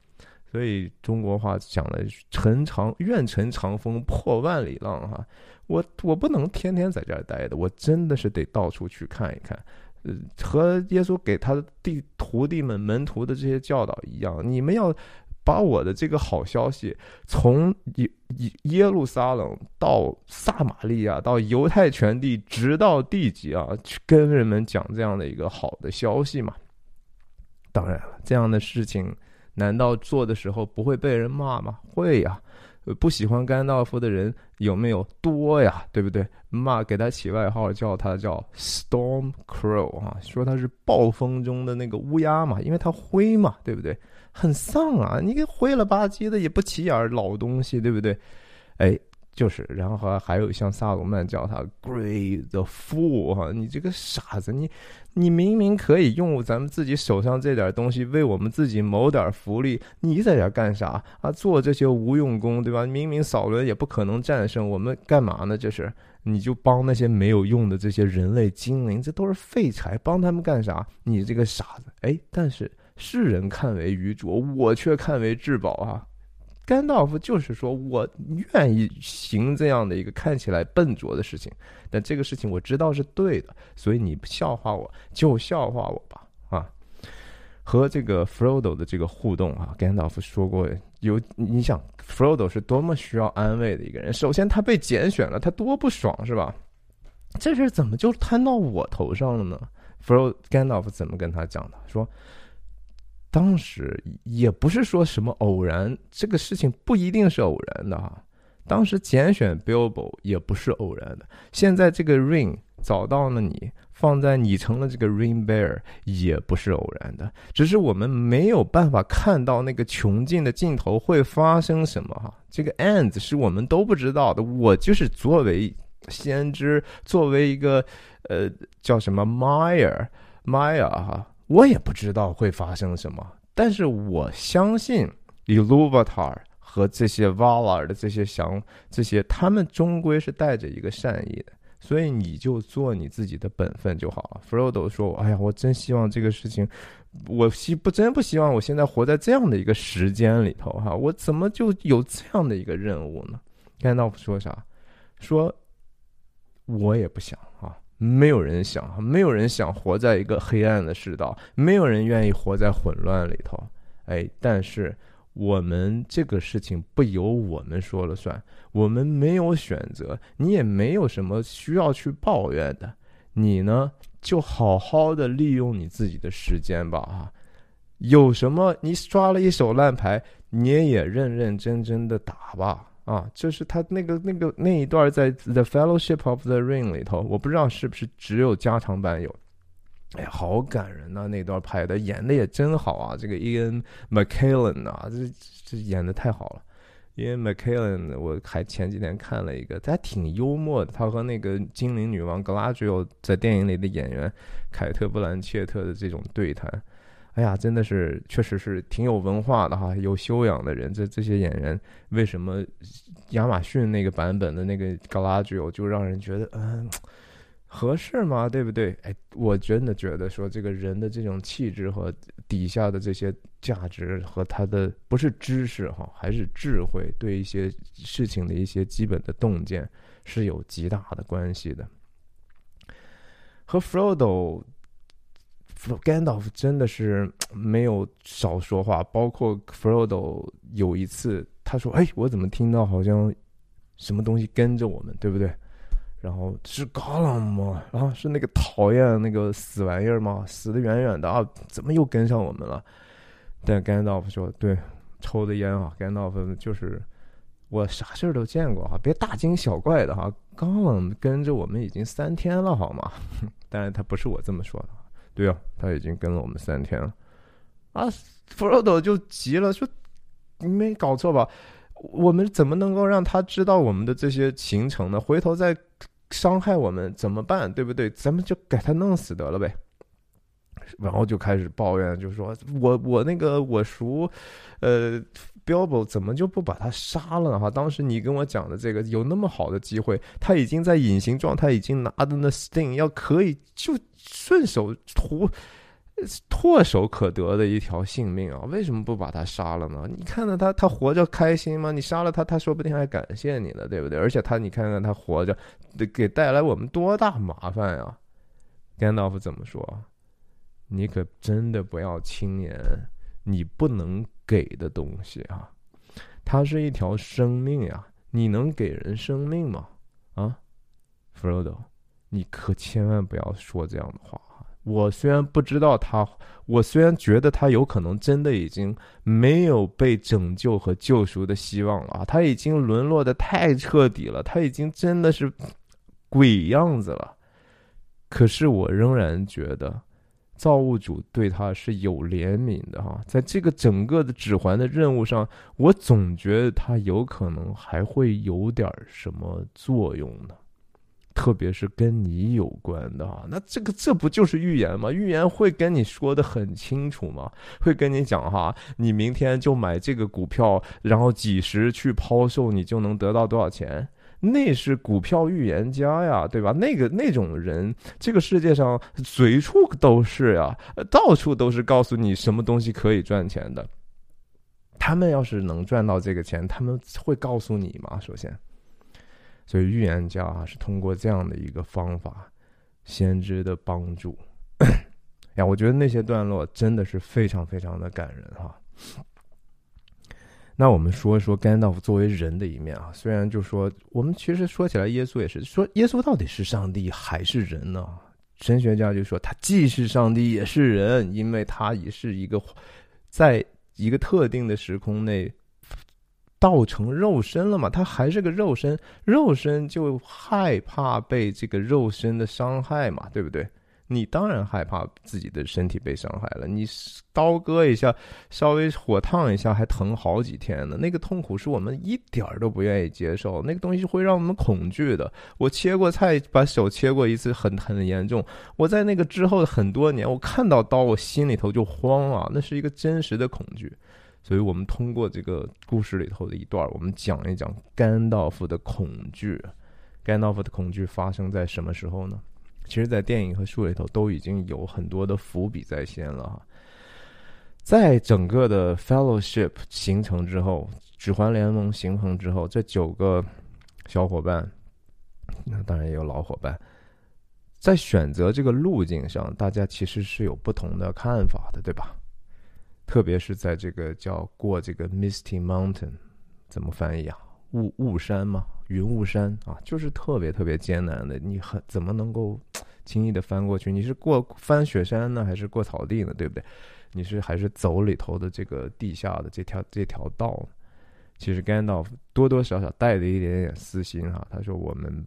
[0.51, 5.25] 所以中国话讲的“乘长愿乘长风破万里浪”哈。
[5.67, 9.57] 我我不能天天在这儿待的，我真的是得到处去看一看，
[10.03, 14.93] 呃，和耶稣给他的弟徒弟们门徒的这些教导一样，你们要
[15.43, 26.53] 把我的这个好消息从耶耶耶路撒冷到撒玛利亚到犹太全地，直到地极啊，去跟人们讲这样的一个好的消息嘛。
[27.71, 29.15] 当然了，这样的事情
[29.53, 31.79] 难道做的时候不会被人骂吗？
[31.93, 32.39] 会呀。
[32.99, 35.85] 不喜欢甘道夫的人有没有多呀？
[35.91, 36.25] 对不对？
[36.49, 43.95] 骂给他起外号叫他叫 Storm Crow 啊，说他是暴风中的那个乌鸦嘛，因为他灰嘛，对不对？
[44.31, 48.17] 很丧啊，你个灰了吧唧的也不起眼老东西，对不对？
[48.77, 48.99] 哎。
[49.31, 54.69] 就是，然后还有像萨鲁曼叫他 “great the fool” 哈，你这个傻子，你
[55.13, 61.31] 你明明可以用咱们自己手上这点东西为我们自己谋点福利，你在这干啥啊？
[61.31, 62.85] 做这些无用功，对吧？
[62.85, 65.57] 明明扫伦也不可能战胜我们，干嘛呢？
[65.57, 70.85] 这是你就帮那些没有用的这些人类精灵，这都是废柴，帮他们干啥？
[71.03, 71.85] 你这个傻子！
[72.01, 76.05] 哎，但是世人看为愚拙，我却看为至宝啊！
[76.65, 78.07] 甘道夫就是说，我
[78.53, 81.51] 愿意行这样的一个看起来笨拙的事情，
[81.89, 86.69] 但这个事情我知道是对的，所以你笑话我就笑话我吧，啊！
[87.63, 94.13] 和这个 Frodo 的这个互动啊，甘道夫说过，有你想，Frodo 是多么需要安慰的一个人。
[94.13, 96.53] 首先，他被拣选了，他多不爽是吧？
[97.39, 99.59] 这事怎么就摊到我头上了呢
[100.01, 101.77] 弗罗甘道夫怎么跟他讲的？
[101.87, 102.07] 说。
[103.31, 108.23] 当时也不是说什么偶然，这个事情不一定是偶然的哈。
[108.67, 122.31] 当时拣选 Bilbo 也不是偶然的，现在这个 Ring 找到了你，放在你成了这个 Ring Bear 也不是偶然的，只是我们没有办法看到那个穷尽的尽头会发生什么哈。
[122.49, 124.43] 这个 End 是我们都不知道的。
[124.43, 125.75] 我就是作为
[126.09, 127.83] 先知，作为一个
[128.29, 128.47] 呃
[128.83, 130.07] 叫什么 Meyer
[130.45, 131.25] Meyer 哈。
[131.49, 135.09] 我也不知道会发生什么，但是我相信
[135.47, 144.41] Iluvatar 和这些 Valar 的这些想这些，他们终归是带着一个善意的，所以你就做你自己的本分就好了。
[144.47, 146.69] Frodo 说：“哎呀，我真希望这个事情，
[147.27, 153.39] 我希不真不希望我现在活在这样的一个时间里头哈，我怎么就有这样的一个任务呢？”
[153.81, 154.63] 甘道夫说啥？
[155.19, 155.51] 说，
[156.65, 157.75] 我也不想啊。
[157.99, 163.61] 没有人想，没有人想活在一个黑暗的世道，没有人愿意活在混乱里头。
[164.05, 164.97] 哎，但是
[165.33, 172.91] 我们这个事情不由我们说了算，我们没有选择，你也没有什么需要去抱怨的。
[173.33, 177.31] 你呢，就好好的利用你自己的时间吧，啊，
[177.97, 182.88] 有什么你刷了一手烂牌，你也认认真真的打吧。
[183.09, 189.35] 啊，就是他那个那个那一段在《The Fellowship of the Ring》里头，我不知道是不是只有加长版有。
[190.13, 191.27] 哎呀，好感人呐！
[191.27, 193.17] 那段拍的，演的也真好啊。
[193.17, 195.27] 这个 Ian McKellen 啊，这
[195.65, 196.61] 这演的太好了。
[197.15, 200.91] Ian McKellen，我还前几天看了一个，他挺幽默的。
[200.91, 204.31] 他和那个精灵女王 Galadriel 在电影里的演员
[204.71, 206.71] 凯特·布兰切特的这种对谈。
[207.39, 210.93] 哎呀，真的是，确实是挺有文化的哈，有修养的人。
[210.93, 212.61] 这这些演员为什么
[213.29, 216.89] 亚马逊那个版本的那个 Galadriel 就让人觉得，嗯，
[217.65, 218.49] 合适吗？
[218.49, 218.91] 对不对？
[219.03, 222.13] 哎，我真的觉得说这个人的这种气质和
[222.49, 229.89] 底下的这些价值和他的不是知识哈，还是智慧，对一些事情的一些基本的洞见
[230.25, 231.87] 是有极大的关系的。
[233.63, 234.61] 和 Frodo、
[236.03, 243.33] Gandalf 真的是没有少说话，包括 Frodo 有一次他说：“哎，我怎么听到好像
[243.97, 245.51] 什么东西跟着我们，对不对？”
[246.21, 247.81] 然后是 Gollum 吗？
[247.91, 250.43] 然后是那个讨厌那个死玩意儿吗？
[250.45, 251.47] 死的远远的啊！
[251.69, 252.83] 怎么又跟上我们了？
[253.63, 254.77] 但 Gandalf 说：“对，
[255.21, 257.01] 抽的烟啊，Gandalf 就是
[257.69, 260.29] 我啥事儿都见过哈，别大惊小怪的哈。
[260.57, 263.09] Gollum 跟着我们已经三天了，好吗？
[263.69, 264.89] 但是他不是我这么说的，
[265.39, 267.13] 对啊，他已经跟了我们三天了。
[267.93, 268.09] 啊
[268.53, 269.87] ，Frodo 就急了，说：
[270.57, 271.47] 你没搞错吧？
[271.93, 275.17] 我们怎么能够让他知道我们的这些行程呢？
[275.17, 275.73] 回头再……
[276.31, 277.71] 伤害我们怎么办？
[277.71, 278.09] 对不对？
[278.09, 279.73] 咱们就给他弄死得了呗。
[280.97, 284.29] 然后就开始抱怨，就说我我那个我叔，
[284.81, 285.23] 呃
[285.69, 287.69] ，Bilbo 怎么就不把他杀了呢哈？
[287.69, 295.47] 当时你跟我讲的这个有那么好的机会，他已经在隐形状态，已经拿的那 Sting 要可以就顺手涂。
[296.49, 300.05] 唾手可得的一条性命啊，为什么不把他杀了呢？
[300.13, 301.93] 你看到他，他活着开心吗？
[301.93, 304.19] 你杀了他，他说不定还感谢你呢，对不对？
[304.19, 305.57] 而且他，你看看他活着，
[306.13, 308.17] 给带来我们多大麻烦呀？
[308.97, 309.81] 甘道夫怎么说？
[310.89, 312.77] 你可真的不要轻言
[313.45, 315.69] 你不能给的东西啊！
[316.43, 319.87] 它是一条生命呀，你能给人生命吗？
[320.33, 320.57] 啊
[321.39, 321.77] ，Frodo，
[322.29, 324.41] 你可千万不要说这样的话。
[324.81, 326.27] 我虽然不知道他，
[326.65, 335.53] 我虽然觉得他有可能真的已经没有被拯救和救赎的希望了啊，他已经沦落的太彻底了，他已经真的是
[336.27, 337.35] 鬼样子了。
[338.29, 340.01] 可是我仍然觉得，
[340.59, 350.53] 造物主对他是有怜悯的哈，在这个整个的指环的任务上，我总觉得他有可能还会有点什么作用呢。
[351.33, 355.09] 特别是跟你有关的哈，那这个这不就是预言吗？
[355.09, 357.49] 预言会跟你说的很清楚吗？
[357.79, 364.05] 会跟你讲哈，你明天就买这个股票，然后几时去抛售，你就能得到多少钱？
[364.39, 366.71] 那是股票预言家呀，对吧？
[366.71, 370.77] 那个那种人，这个世界上随处都是呀，
[371.11, 373.85] 到处都是告诉你什么东西可以赚钱的。
[374.97, 378.19] 他们要是能赚到这个钱，他们会告诉你吗？
[378.19, 378.57] 首先。
[379.65, 382.51] 所以预言家啊，是通过这样的一个方法，
[383.03, 384.37] 先知的帮助
[385.55, 385.65] 呀。
[385.65, 388.75] 我觉得那些段落真的是非常非常的感人哈。
[390.81, 393.11] 那我们说一说甘道夫作为人的一面啊。
[393.13, 398.07] 虽然就说我们其实说起来，耶稣也是说耶稣到底是上帝还是人呢？
[398.61, 402.61] 神学家就说他既是上帝也是人，因为他也是一个
[403.29, 403.61] 在
[403.97, 405.51] 一个特定的时空内。
[406.59, 407.89] 道成肉身了嘛？
[407.89, 413.67] 他还是个肉身，肉身就害怕被这个肉身的伤害嘛，对不对？
[414.11, 416.67] 你当然害怕自己的身体被伤害了。
[416.67, 416.83] 你
[417.31, 418.13] 刀割一下，
[418.49, 420.97] 稍微火烫一下，还疼好几天呢。
[420.97, 425.31] 那个痛苦是我们一点儿都不愿意接受，那个东西会让我们恐惧的。
[425.59, 428.43] 我切过菜，把手切过一次，很很严重。
[428.77, 433.95] 我在那个之后的很多年，我看到刀，我心里头就慌啊，那是一个真实的恐惧。
[434.41, 439.61] 所以我们通过这个故事里头的一段，我们讲一讲甘道夫的恐惧。
[440.23, 442.39] 甘道夫的恐惧发生在什么时候呢？
[442.89, 446.61] 其实，在电影和书里头都已经有很多的伏笔在先了哈。
[447.83, 453.45] 在整个的 Fellowship 形成之后，指环联盟形成之后，这九个
[454.07, 454.69] 小伙伴，
[455.63, 456.79] 那当然也有老伙伴，
[457.77, 462.15] 在选择这个路径上，大家其实是有不同的看法的，对吧？
[463.05, 466.11] 特别是在这个叫过这个 Misty Mountain，
[466.67, 467.37] 怎么翻译啊？
[467.71, 468.65] 雾雾山吗？
[468.87, 471.37] 云雾山啊，就是特别特别艰难的。
[471.37, 472.59] 你很怎么能够
[473.05, 473.91] 轻易的翻过去？
[473.91, 476.33] 你是过翻雪山呢，还是过草地呢？
[476.35, 476.63] 对不对？
[477.13, 480.75] 你是还是走里头的这个地下的这条这条道呢？
[481.37, 484.45] 其实甘道夫多多少少带着一点点私心哈。
[484.49, 485.25] 他说：“我们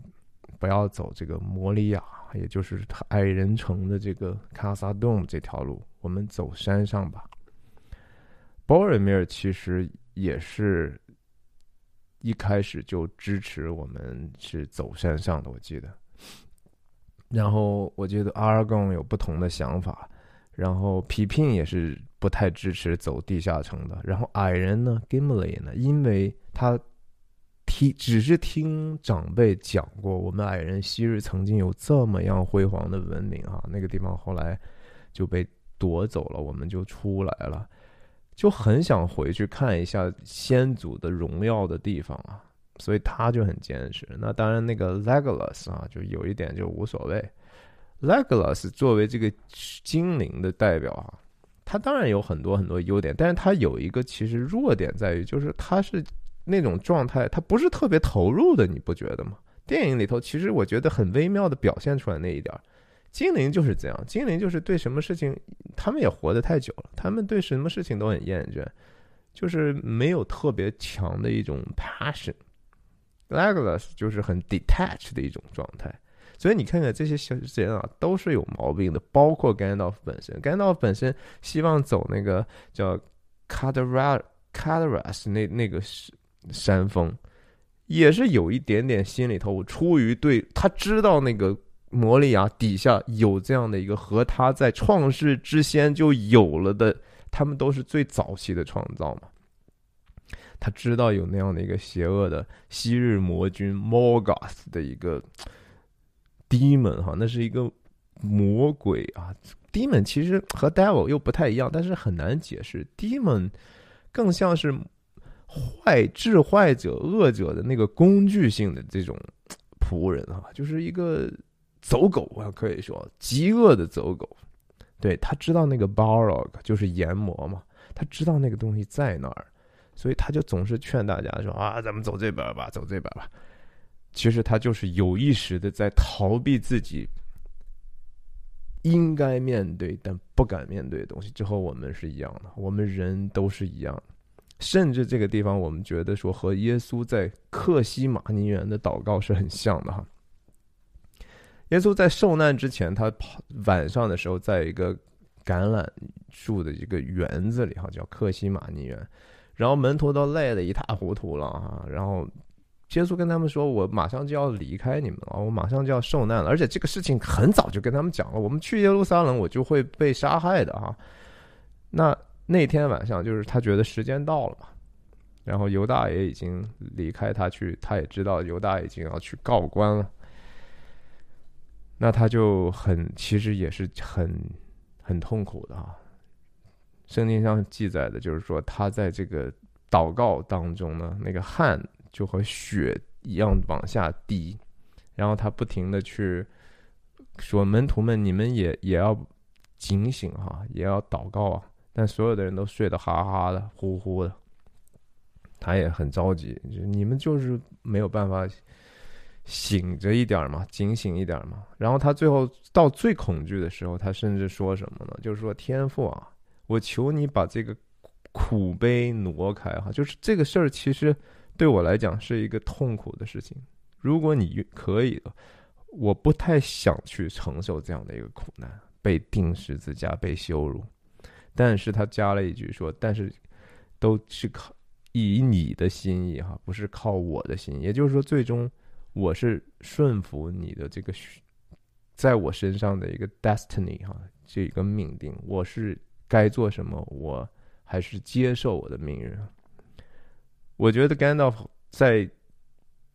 [0.59, 2.03] 不要走这个摩里亚，
[2.35, 7.25] 也就是矮人城的这个卡萨洞这条路，我们走山上吧。”
[8.67, 11.01] 鲍尔米尔其实也是
[12.23, 15.93] 一开始就支持我们是走山上的，我记得。
[17.29, 20.09] 然后我觉得阿尔贡有不同的想法，
[20.53, 23.99] 然后皮聘也是不太支持走地下城的。
[24.05, 26.79] 然后矮人呢，Gimli 呢，因为他
[27.65, 34.61] 听只是听长辈讲过，我们矮人昔日曾经有这么样辉煌的文明啊，那个地方后来
[35.13, 35.47] 就被
[35.79, 37.67] 夺走了，我们就出来了，
[38.35, 42.43] 就很想回去看一下先祖的荣耀的地方啊，
[42.79, 44.07] 所以他就很坚持。
[44.19, 47.23] 那当然，那个 Legolas 啊，就有一点就无所谓。
[48.01, 49.33] Legolas 作为这个
[49.85, 51.19] 精灵的代表啊，
[51.65, 56.05] 他当然有很多很多优点，但是他有一个其实弱点在于，就是他是。
[56.45, 59.39] 那种状态，他不是特别投入的，你不觉得吗？
[59.65, 62.53] 电影里头，其实我觉得很微妙的表现出来那一点，
[63.13, 65.39] 精灵就是这样，精灵就是对什么事情，
[65.77, 68.67] 他们也活得太久了，他们对什么事情都很厌倦，
[69.33, 72.35] 就是没有特别强的一种 passion。
[73.29, 75.95] Legolas 就是很 detached 的一种状态，
[76.37, 82.99] 所以你看看这些小人啊，都是有毛病的，包括 Gandalf 本身，Gandalf 本身希望走那个叫
[83.49, 84.21] Cadra
[84.53, 85.81] Cadras 那那个。
[86.51, 87.17] 山峰，
[87.87, 91.57] 也是有一点点心里头，出于对他知道那个
[91.93, 96.97] 摩利亚底下有这样的一个和他在创世之先就有了的，
[97.31, 99.23] 他们都是最早期的创造嘛。
[100.59, 105.23] 他知道有那样的一个邪恶的昔日魔君 Morgoth 的一个
[106.49, 107.71] demon 哈，那是一个
[108.21, 109.33] 魔鬼啊。
[109.71, 112.87] demon 其实和 devil 又不太一样，但是很难解释。
[112.97, 113.51] demon
[114.11, 114.75] 更像是。
[115.55, 119.15] 坏智坏者恶者的那个工具性的这种
[119.79, 121.31] 仆人啊，就是一个
[121.83, 124.27] 走狗啊，可以说极恶的走狗。
[124.99, 127.61] 对他知道那个 Barog 就是炎魔嘛，
[127.93, 129.47] 他知道那个东西在那儿，
[129.97, 133.29] 所以他就总是劝大家说啊，咱们走这边吧，走这边吧。
[134.13, 137.09] 其实他就是有意识的在逃避自己
[138.83, 141.33] 应该面对但不敢面对的东西。
[141.35, 144.01] 这和我们是一样的，我们人都是一样。
[144.61, 150.07] 甚至这个地方，我们觉得说和耶稣在克西马尼园的祷告是很像的哈。
[151.73, 154.95] 耶稣在受难之前，他跑晚上的时候，在一个
[155.45, 155.87] 橄榄
[156.29, 159.09] 树的一个园子里哈，叫克西马尼园，
[159.55, 161.85] 然后门徒都累得一塌糊涂了啊。
[161.89, 162.29] 然后
[162.93, 170.97] 耶稣跟他们说：“我马上就要离开你们了，我马上就要受难了，而且这个事情很早就跟他们讲了，我们去耶路撒冷，我就会被杀害的哈。”
[171.91, 172.17] 那。
[172.45, 174.67] 那天晚上，就是他觉得时间到了嘛，
[175.45, 180.11] 然后犹大也已经离开他去，他也知道犹大已经要去告官了，
[182.05, 184.29] 那他就很其实也是很
[185.01, 185.97] 很痛苦的啊。
[187.07, 189.53] 圣经上记载的就是说，他在这个
[189.89, 191.81] 祷告当中呢，那个汗
[192.11, 194.59] 就和血一样往下滴，
[195.15, 196.45] 然后他不停的去
[197.39, 199.17] 说：“门徒们，你们也也要
[199.79, 201.63] 警醒哈，也要祷告啊。”
[201.95, 204.35] 但所有的人都睡得哈哈的、呼呼的，
[205.61, 206.61] 他也很着急。
[206.65, 208.45] 你们就是没有办法
[209.45, 211.65] 醒着一点嘛，警醒一点嘛。
[211.77, 215.19] 然后他最后到最恐惧的时候，他甚至说什么呢？
[215.23, 216.29] 就是说：“天父啊，
[216.67, 217.77] 我求你把这个
[218.31, 219.91] 苦悲挪开哈。
[219.91, 221.15] 就是这个事儿其实
[221.57, 223.57] 对我来讲是一个痛苦的事情。
[223.99, 225.33] 如果你可以的，
[225.89, 228.71] 我不太想去承受这样的一个苦难，
[229.01, 230.85] 被钉十字架，被羞辱。”
[231.55, 233.31] 但是他加了一句说：“但是
[233.99, 234.75] 都是靠
[235.13, 237.83] 以你的心意哈，不是靠我的心意。
[237.83, 238.71] 也就是说，最终
[239.13, 241.13] 我是顺服你的这个
[242.15, 245.35] 在我身上的一个 destiny 哈，这个命定。
[245.47, 247.49] 我是该做什么，我
[247.85, 249.37] 还是接受我的命运。
[250.77, 252.29] 我觉得 Gandalf 在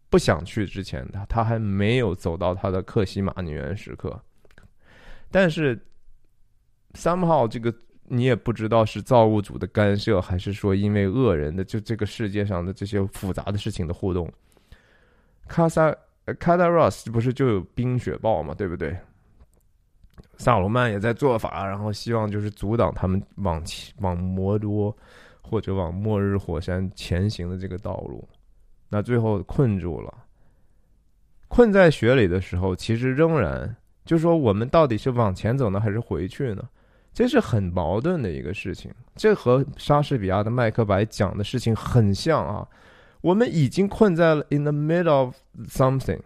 [0.09, 4.21] 不想去之前，他他还没有走到他的克西玛尼园时刻。
[5.29, 5.79] 但是
[6.93, 7.73] somehow 这个。
[8.09, 14.31] 你也不知道是造物主的干涉，还是说因为恶人的就这个世界上的这些复杂的事情的互动。
[15.47, 15.95] 卡萨
[16.39, 18.97] 卡达罗斯不是就有冰雪暴嘛，对不对？
[20.37, 23.63] 萨鲁曼也在做法，然后希望就是阻挡他们往
[24.01, 24.95] 往摩多
[25.41, 28.27] 或者往末日火山前行的这个道路。
[28.89, 30.13] 那最后困住了，
[31.47, 33.75] 困在雪里的时候，其实仍然
[34.05, 36.63] 就说我们到底是往前走呢，还是回去呢？
[37.13, 42.67] 这是很矛盾的一个事情，这和莎士比亚的《麦克白》讲的事情很像啊。
[43.27, 45.35] 我们已经困在了 in the middle of
[45.67, 46.21] something，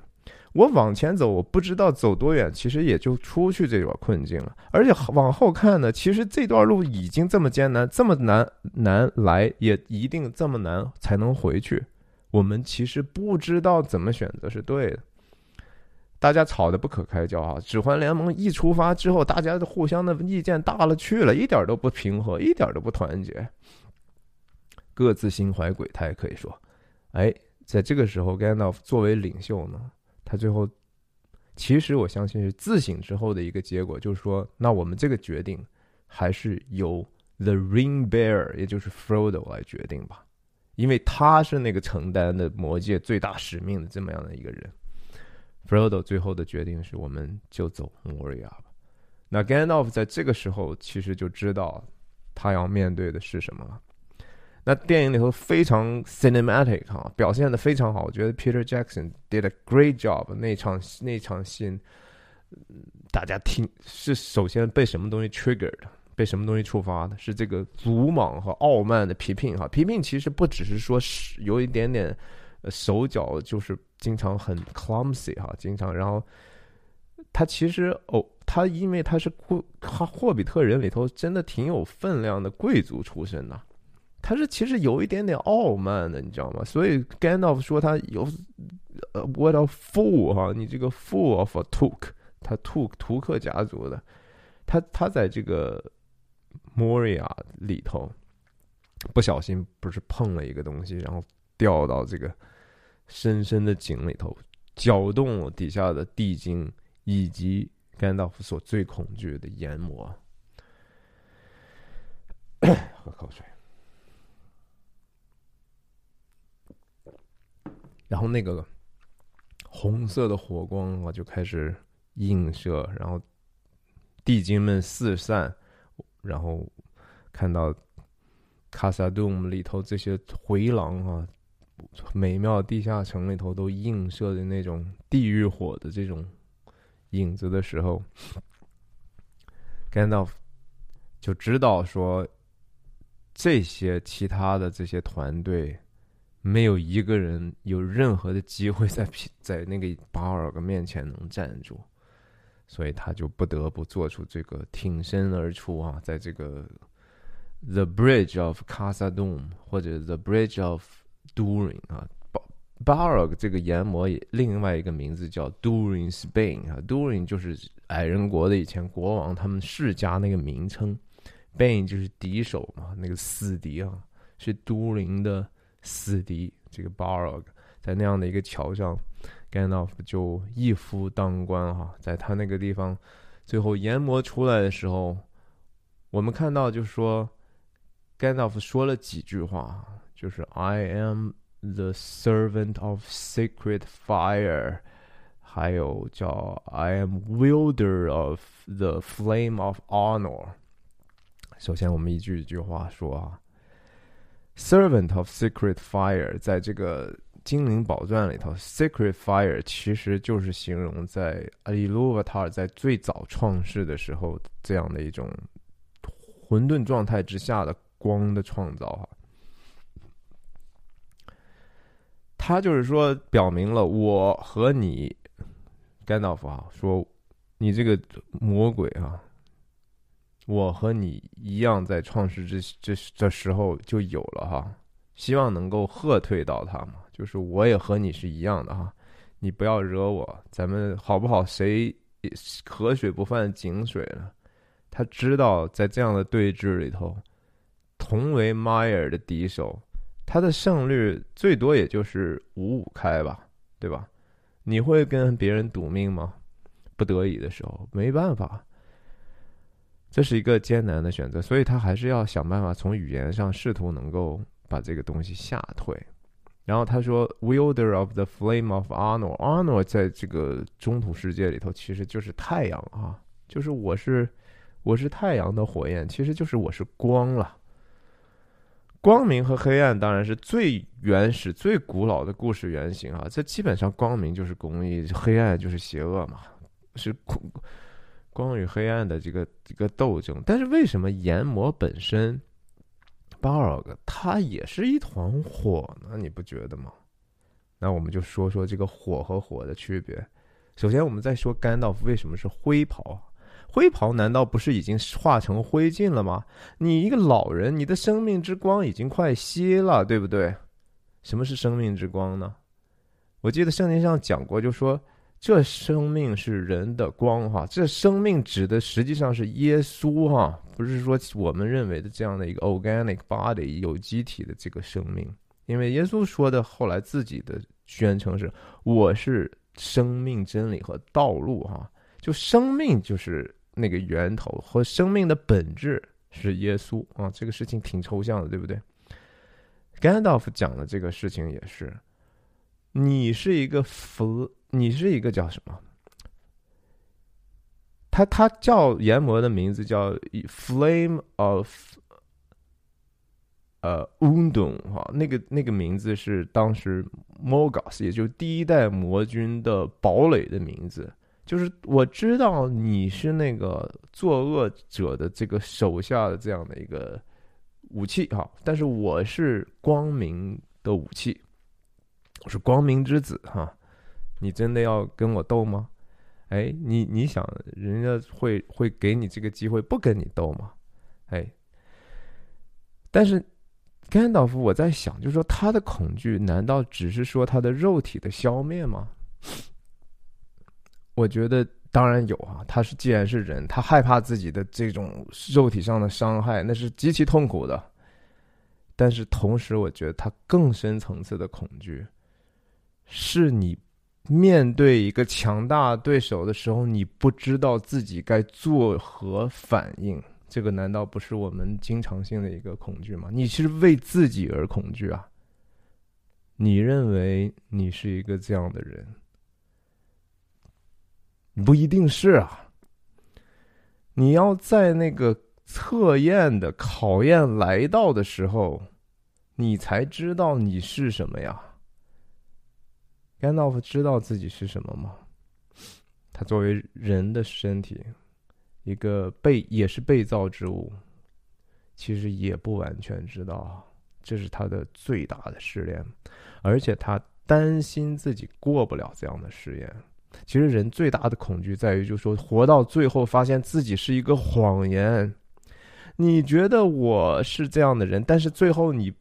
[0.53, 4.55] 我往前走，我不知道走多远，其实也就出去这段困境了。
[4.71, 11.83] 而且往后看呢，其实这段路已经这么艰难，这么难难来，也一定这么难才能回去。
[12.29, 14.99] 我们其实不知道怎么选择是对的。
[16.19, 17.59] 大家吵得不可开交啊！
[17.59, 23.49] 指环联盟一出发之后，大家的互相的意见大了去了，一点都不平和，一点都不团结，
[24.93, 26.55] 各自心怀鬼胎，可以说，
[27.11, 27.33] 哎，
[27.65, 29.91] 在这个时候，Gandalf 作为领袖呢，
[30.23, 30.69] 他最后
[31.55, 35.63] 其实我相信是自省之后的一个结果，就是说，那我们这个决定
[36.07, 37.05] 还是由
[37.37, 40.25] The Ring Bearer，也就是 Frodo 来决定吧，
[40.75, 44.71] 因为他是那个承担的魔界最大使命的这么样的一个人。
[45.67, 48.65] Frodo 最后的决定是，我们就走 Moria 吧。
[49.29, 51.83] 那 Gandalf 在这个时候其实就知道
[52.33, 53.81] 他要面对的是什么了。
[54.63, 60.31] 那电影里头非常 cinematic 哈，表现的非常好，我觉得 Peter Jackson did a great job。
[60.35, 61.79] 那场那场戏，
[63.09, 65.79] 大家听是首先被什么东西 triggered，
[66.15, 67.17] 被什么东西触发的？
[67.17, 69.67] 是这个鲁莽和傲慢的皮聘哈。
[69.67, 72.15] 皮聘其实不只是说是有一点点
[72.69, 76.23] 手脚，就是经常很 clumsy 哈，经常然后
[77.33, 83.59] 他其实哦，他因为他是霍他霍比特人里头真的挺有分量的贵族出身的。
[84.21, 86.63] 他是其实有一点点傲慢的，你知道吗？
[86.63, 88.27] 所以 Gandalf 说他有
[89.13, 92.09] 呃，what a fool 哈，你这个 fool of a Took，
[92.39, 94.01] 他 Took 图克家族的，
[94.65, 95.83] 他他在这个
[96.77, 98.11] Moria 里头
[99.13, 101.23] 不小心不是碰了一个东西，然后
[101.57, 102.31] 掉到这个
[103.07, 104.37] 深深的井里头，
[104.75, 106.71] 搅动了底下的地精
[107.05, 107.69] 以及
[107.99, 110.13] Gandalf 所最恐惧的炎魔。
[112.61, 113.43] 喝口水。
[118.11, 118.63] 然后那个
[119.69, 121.73] 红色的火光啊，就开始
[122.15, 123.21] 映射，然后
[124.25, 125.55] 地精们四散，
[126.21, 126.69] 然后
[127.31, 127.73] 看到
[128.69, 131.25] 卡萨杜姆里头这些回廊啊，
[132.13, 136.27] 美妙地下城里头都映射的那种地狱火的这种
[137.11, 138.03] 影子的时候，
[139.89, 140.37] 甘道夫
[141.21, 142.27] 就知道说，
[143.33, 145.79] 这些其他的这些团队。
[146.41, 149.07] 没有一个人有任何的机会在
[149.41, 151.79] 在那个巴尔格面前能站住，
[152.67, 156.67] 所以他就不得不做出这个挺身而出啊，在这个
[157.67, 160.83] The Bridge of Casa Doom 或者 The Bridge of
[161.35, 162.41] Durin 啊，巴
[162.83, 167.55] 巴尔格这个研磨也另外一个名字叫 Durin Spain 啊，Durin 就是
[167.87, 170.97] 矮人国的以前国王他们世家那个名称
[171.55, 173.93] ，Bain 就是敌手嘛，那个死敌啊，
[174.39, 175.47] 是 Durin 的。
[175.81, 177.43] 死敌这个 Barog
[177.79, 178.97] 在那样的一个桥上
[179.51, 182.97] ，Gandalf 就一夫当关哈，在他那个地方，
[183.45, 185.17] 最后研磨出来的时候，
[186.11, 187.27] 我们看到就是说
[188.19, 194.79] ，Gandalf 说了几句话，就是 I am the servant of sacred fire，
[195.39, 200.49] 还有叫 I am wielder of the flame of honor。
[201.57, 203.39] 首先，我们一句一句话说啊。
[204.57, 207.11] Servant of Secret Fire，在这个
[207.43, 215.27] 《精灵宝钻》里头，Secret Fire 其实就是形容在阿里鲁瓦塔尔在最早创世的时候这样的一种
[216.47, 219.09] 混沌状态之下的光的创造哈。
[222.37, 225.15] 他就是说，表明了我和你，
[226.05, 227.05] 甘道夫啊，说
[227.57, 227.99] 你这个
[228.31, 229.21] 魔鬼啊。
[230.51, 234.75] 我和你一样，在创世之这这时候就有了哈，
[235.15, 238.93] 希望能够喝退到他嘛，就是我也和你是一样的哈，
[239.39, 241.45] 你不要惹我，咱们好不好？
[241.45, 241.95] 谁
[242.65, 244.29] 河水不犯井水呢？
[244.89, 247.15] 他知道在这样的对峙里头，
[247.97, 249.79] 同为迈尔的敌手，
[250.25, 253.47] 他的胜率最多也就是五五开吧，
[253.79, 254.05] 对吧？
[254.63, 256.33] 你会跟别人赌命吗？
[256.97, 258.61] 不得已的时候，没办法。
[260.11, 265.97] 这是一个艰难的选择，所以他还是要想办法从语言上试图能够把这个东西吓退。
[266.65, 274.27] 然后他说：“Wielder of the flame of honor, honor 在这个中土世界里头其实就是太阳啊，就是我是
[274.83, 277.57] 我是太阳的火焰，其实就是我是光了。
[278.99, 283.27] 光明和黑暗当然是最原始、最古老的故事原型啊。
[283.29, 286.41] 这基本上光明就是公义，黑暗就是邪恶嘛，
[286.95, 287.41] 是恐。”
[288.33, 292.39] 光与黑暗的这个这个斗争，但是为什么炎魔本身，
[293.41, 296.17] 巴尔格他也是一团火呢？
[296.17, 296.93] 你不觉得吗？
[297.77, 300.25] 那我们就说说这个火和火的区别。
[300.77, 303.21] 首先，我们再说甘道夫为什么是灰袍？
[303.67, 306.45] 灰袍难道不是已经化成灰烬了吗？
[306.77, 310.55] 你一个老人，你的生命之光已经快熄了，对不对？
[311.23, 312.55] 什么是生命之光呢？
[313.41, 314.99] 我记得圣经上讲过，就说。
[315.41, 325.27] 这生命是人的光哈，这生命指的实际上是耶稣哈，不是说我们认为的这样的一个 organic body 有机体的这个生命，
[325.65, 328.53] 因为耶稣说的后来自己的宣称是
[328.85, 331.89] ：“我是生命、真理和道路。”哈，
[332.19, 337.31] 就生命就是那个源头和生命的本质是耶稣啊。
[337.31, 338.79] 这个事情挺抽象的，对不对？
[339.99, 341.91] 甘道夫讲的这个事情也是，
[342.91, 345.79] 你是一个佛，你是一个叫什么？
[348.09, 350.13] 他他叫炎魔的名字叫
[350.47, 351.95] Flame of。
[353.81, 357.03] 呃，Undun 哈，那个那个名字是当时
[357.43, 361.11] Morgas，也就是第一代魔君的堡垒的名字。
[361.47, 367.19] 就是我知道你是那个作恶者的这个手下的这样的一个
[367.89, 371.41] 武器哈，但是我是光明的武器，
[372.45, 373.75] 我是光明之子哈。
[374.41, 375.87] 你真的要跟我斗吗？
[376.49, 380.73] 哎，你你想人家会会给你这个机会不跟你斗吗？
[381.27, 381.49] 哎，
[383.09, 383.41] 但是。
[384.09, 389.07] 甘道夫，我在想，就是说他的恐惧，难道只是说他的肉体的消灭吗？
[391.15, 392.61] 我觉得当然有啊。
[392.67, 397.81] 他是既然是人，他害怕自己的这种肉体上的伤害，那是极其痛苦的。
[398.97, 402.05] 但是同时，我觉得他更深层次的恐惧，
[403.05, 403.79] 是你
[404.27, 410.21] 面对一个强大对手的时候，你不知道自己该作何反应。
[410.47, 413.29] 这个难道不是我们经常性的一个恐惧吗？
[413.31, 415.25] 你是为自己而恐惧啊？
[416.57, 419.07] 你认为你是一个这样的人？
[421.65, 422.67] 不一定是啊。
[424.13, 428.81] 你要在那个测验的考验来到的时候，
[429.55, 431.59] 你才知道你是什么呀。
[433.41, 435.15] 甘道夫知道自己是什么吗？
[436.31, 437.99] 他作为人的身体。
[438.83, 440.91] 一个被也是被造之物，
[441.95, 443.85] 其实也不完全知道，
[444.23, 446.03] 这是他的最大的试炼，
[446.63, 449.95] 而且他担心自己过不了这样的试验。
[450.47, 455.31] 其实人最大的恐惧在于，就是说活到最后，发现自己是一个谎言。
[456.15, 459.13] 你觉得我是这样的人，但是最后你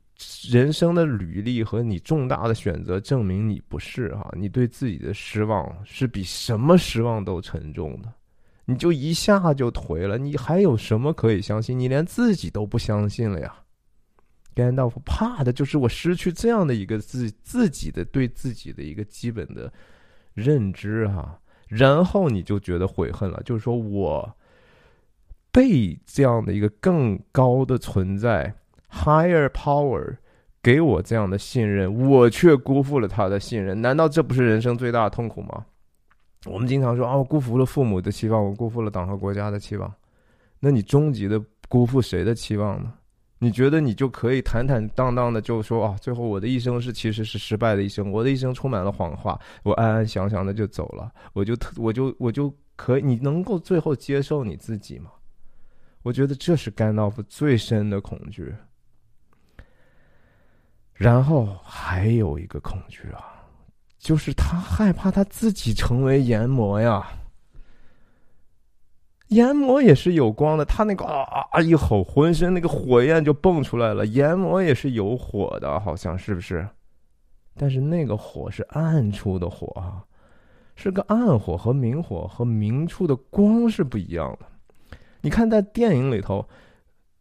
[0.50, 8.12] 人生的履历和你重大的选择证明你不是哈，你对自己的失望是比什么失望都沉重的。
[8.66, 11.78] 你就一下就颓了，你还有什么可以相信？
[11.78, 13.54] 你连自己都不相信了呀！
[14.54, 19.72] 甘道夫怕的就是我失去这样的一个自自己的对自己的一个基本的
[20.34, 24.36] 认知哈，然后你就觉得悔恨了，就是说我
[25.50, 28.54] 被这样的一个更高的存在
[28.92, 30.16] （higher power）
[30.62, 35.64] 给我这样的信任，我却辜负了他的信任，难道这不是人生最大的痛苦吗？
[36.46, 39.92] 我们经常说啊，我辜负了父母的期望，我辜负了党和国家的期望。
[40.58, 42.92] 那你终极的辜负谁的期望呢？
[43.38, 55.10] 你觉得你就可以坦坦荡荡的就说啊，最后我的一生是其实是失败的一生，我的一生充满了谎话，我安安详详的就走了，我就特我就我就可以，你能够最后接受你自己吗？
[56.02, 58.54] 我觉得这是甘道夫最深的恐惧。
[61.00, 63.24] 然后还有一个恐惧啊。
[63.98, 67.06] 就是他害怕他自己成为炎魔呀，
[69.28, 74.04] 炎魔也是有光的，他那个啊啊一吼，浑身那个火焰就蹦出来了。
[74.04, 76.68] 炎魔也是有火的，好像是不是？
[77.56, 80.04] 但是那个火是暗处的火啊，
[80.76, 84.98] 是个暗火和明火和明处的光是不一样的。
[85.22, 86.46] 你看在电影里头，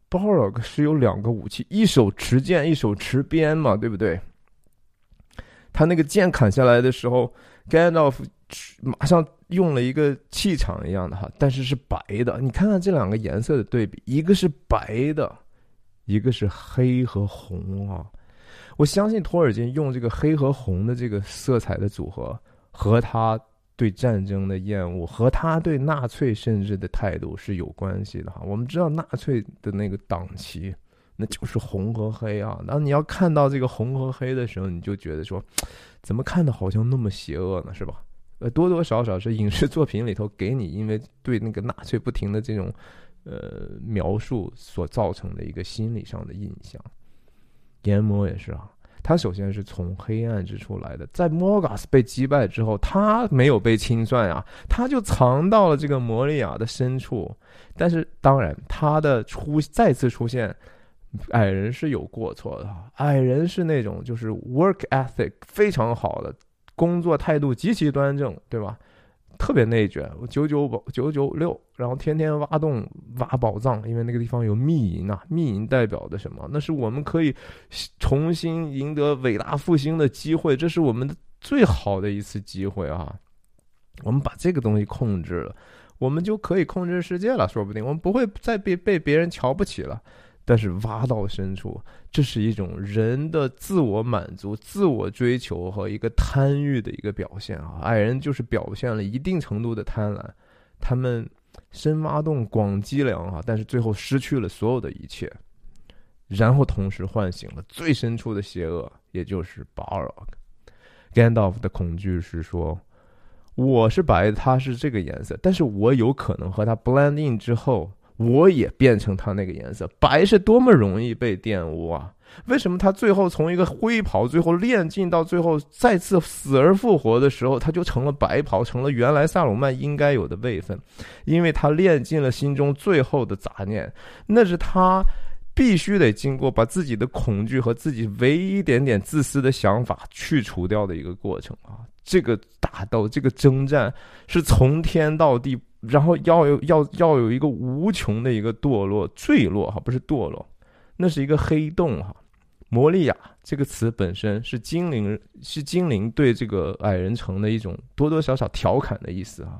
[0.09, 4.19] 包尔克是有两个武器，一手持剑，一手持鞭嘛，对不对？
[5.71, 7.31] 他那个剑砍下来的时候
[7.69, 8.15] ，Gandalf
[8.81, 12.39] 马上用了一个气场一样的哈，但是是白的。
[12.41, 15.31] 你看看这两个颜色的对比，一个是白的，
[16.05, 18.03] 一个是黑和红啊。
[18.77, 22.37] 我相信托尔金用这个黑和红的这个色彩的组合，
[22.71, 23.39] 和他
[23.79, 28.41] 对战争的厌恶，和他对纳粹甚至的态度是有关系的哈。
[28.43, 30.75] 我们知道纳粹的那个党旗。
[31.21, 32.63] 那就是红和黑啊！
[32.65, 35.43] 当你要看到这个红和黑的时候，你就觉得说，
[36.01, 37.73] 怎么看的好像那么邪恶呢？
[37.73, 38.01] 是吧？
[38.39, 42.73] 呃，多多少少是影视作品里头给你，因为对那个纳粹不停的这种
[43.25, 46.81] 呃描述所造成的一个心理上的印象。
[47.83, 48.71] 研磨也是啊，
[49.09, 57.35] 他首先是从黑暗之处来的，在莫嘎斯被击败之后，他没有被清算啊，他就藏到了这个摩利亚的深处。
[57.75, 60.55] 但是当然，他的出再次出现。
[61.31, 66.31] 矮人是有过错的，矮人是那种就是 work ethic 非常好的，
[66.75, 68.77] 工作态度极其端正，对吧？
[69.39, 72.85] 特别内卷，九九宝九九六，然后天天挖洞
[73.17, 76.47] 挖宝藏，因为那个地方有密银啊，密银代表的什么？
[76.51, 77.33] 那是我们可以
[77.99, 83.15] 重新赢得伟大复兴的机会，这是我们的最好的一次机会啊！
[84.03, 85.55] 我们把这个东西控制了，
[85.97, 90.01] 我们就可以控制世界了，说不定我们不会再被被别人瞧不起了。
[90.49, 91.79] 但是挖到深处，
[92.09, 97.77] 这是一种人的自我满足、自我追求和一个贪欲的一个表现啊！
[97.83, 100.27] 矮人就是表现了一定程度的贪婪，
[100.79, 101.29] 他们
[101.69, 105.31] 深挖洞、广积粮啊，但是最后失去了所有的一切，
[106.27, 110.11] 然后同时唤醒了最深处的邪恶，也就是巴尔
[111.13, 112.75] Gandalf 的恐惧是说
[113.53, 122.11] ：“我是白的，他是这个颜色，但是我有可能和他 blend in 之后。”我也变成他那个颜色，白是多么容易被玷污啊！
[122.47, 130.77] 为什么他最后从一个灰袍，最后炼尽到最后再次死而复活的时候，他就成了白袍，成了原来萨鲁曼应该有的位分？
[131.23, 133.89] 因为他炼尽了心中最后的杂念，
[134.27, 135.01] 那是他
[135.55, 141.87] 必须得经过把自己的恐惧和自己唯一一点点自私的想法去除掉的一个过程啊！
[142.03, 143.93] 这个打斗，这个征战
[144.27, 145.57] 是从天到地。
[145.81, 150.47] 然后要有要要有一个无穷的一个堕落坠落哈，不是堕落，
[150.97, 152.15] 那是一个黑洞哈。
[152.71, 159.59] 摩利亚这个词本身是精灵是精灵对这个矮人城的一种多多少少调侃的意思啊。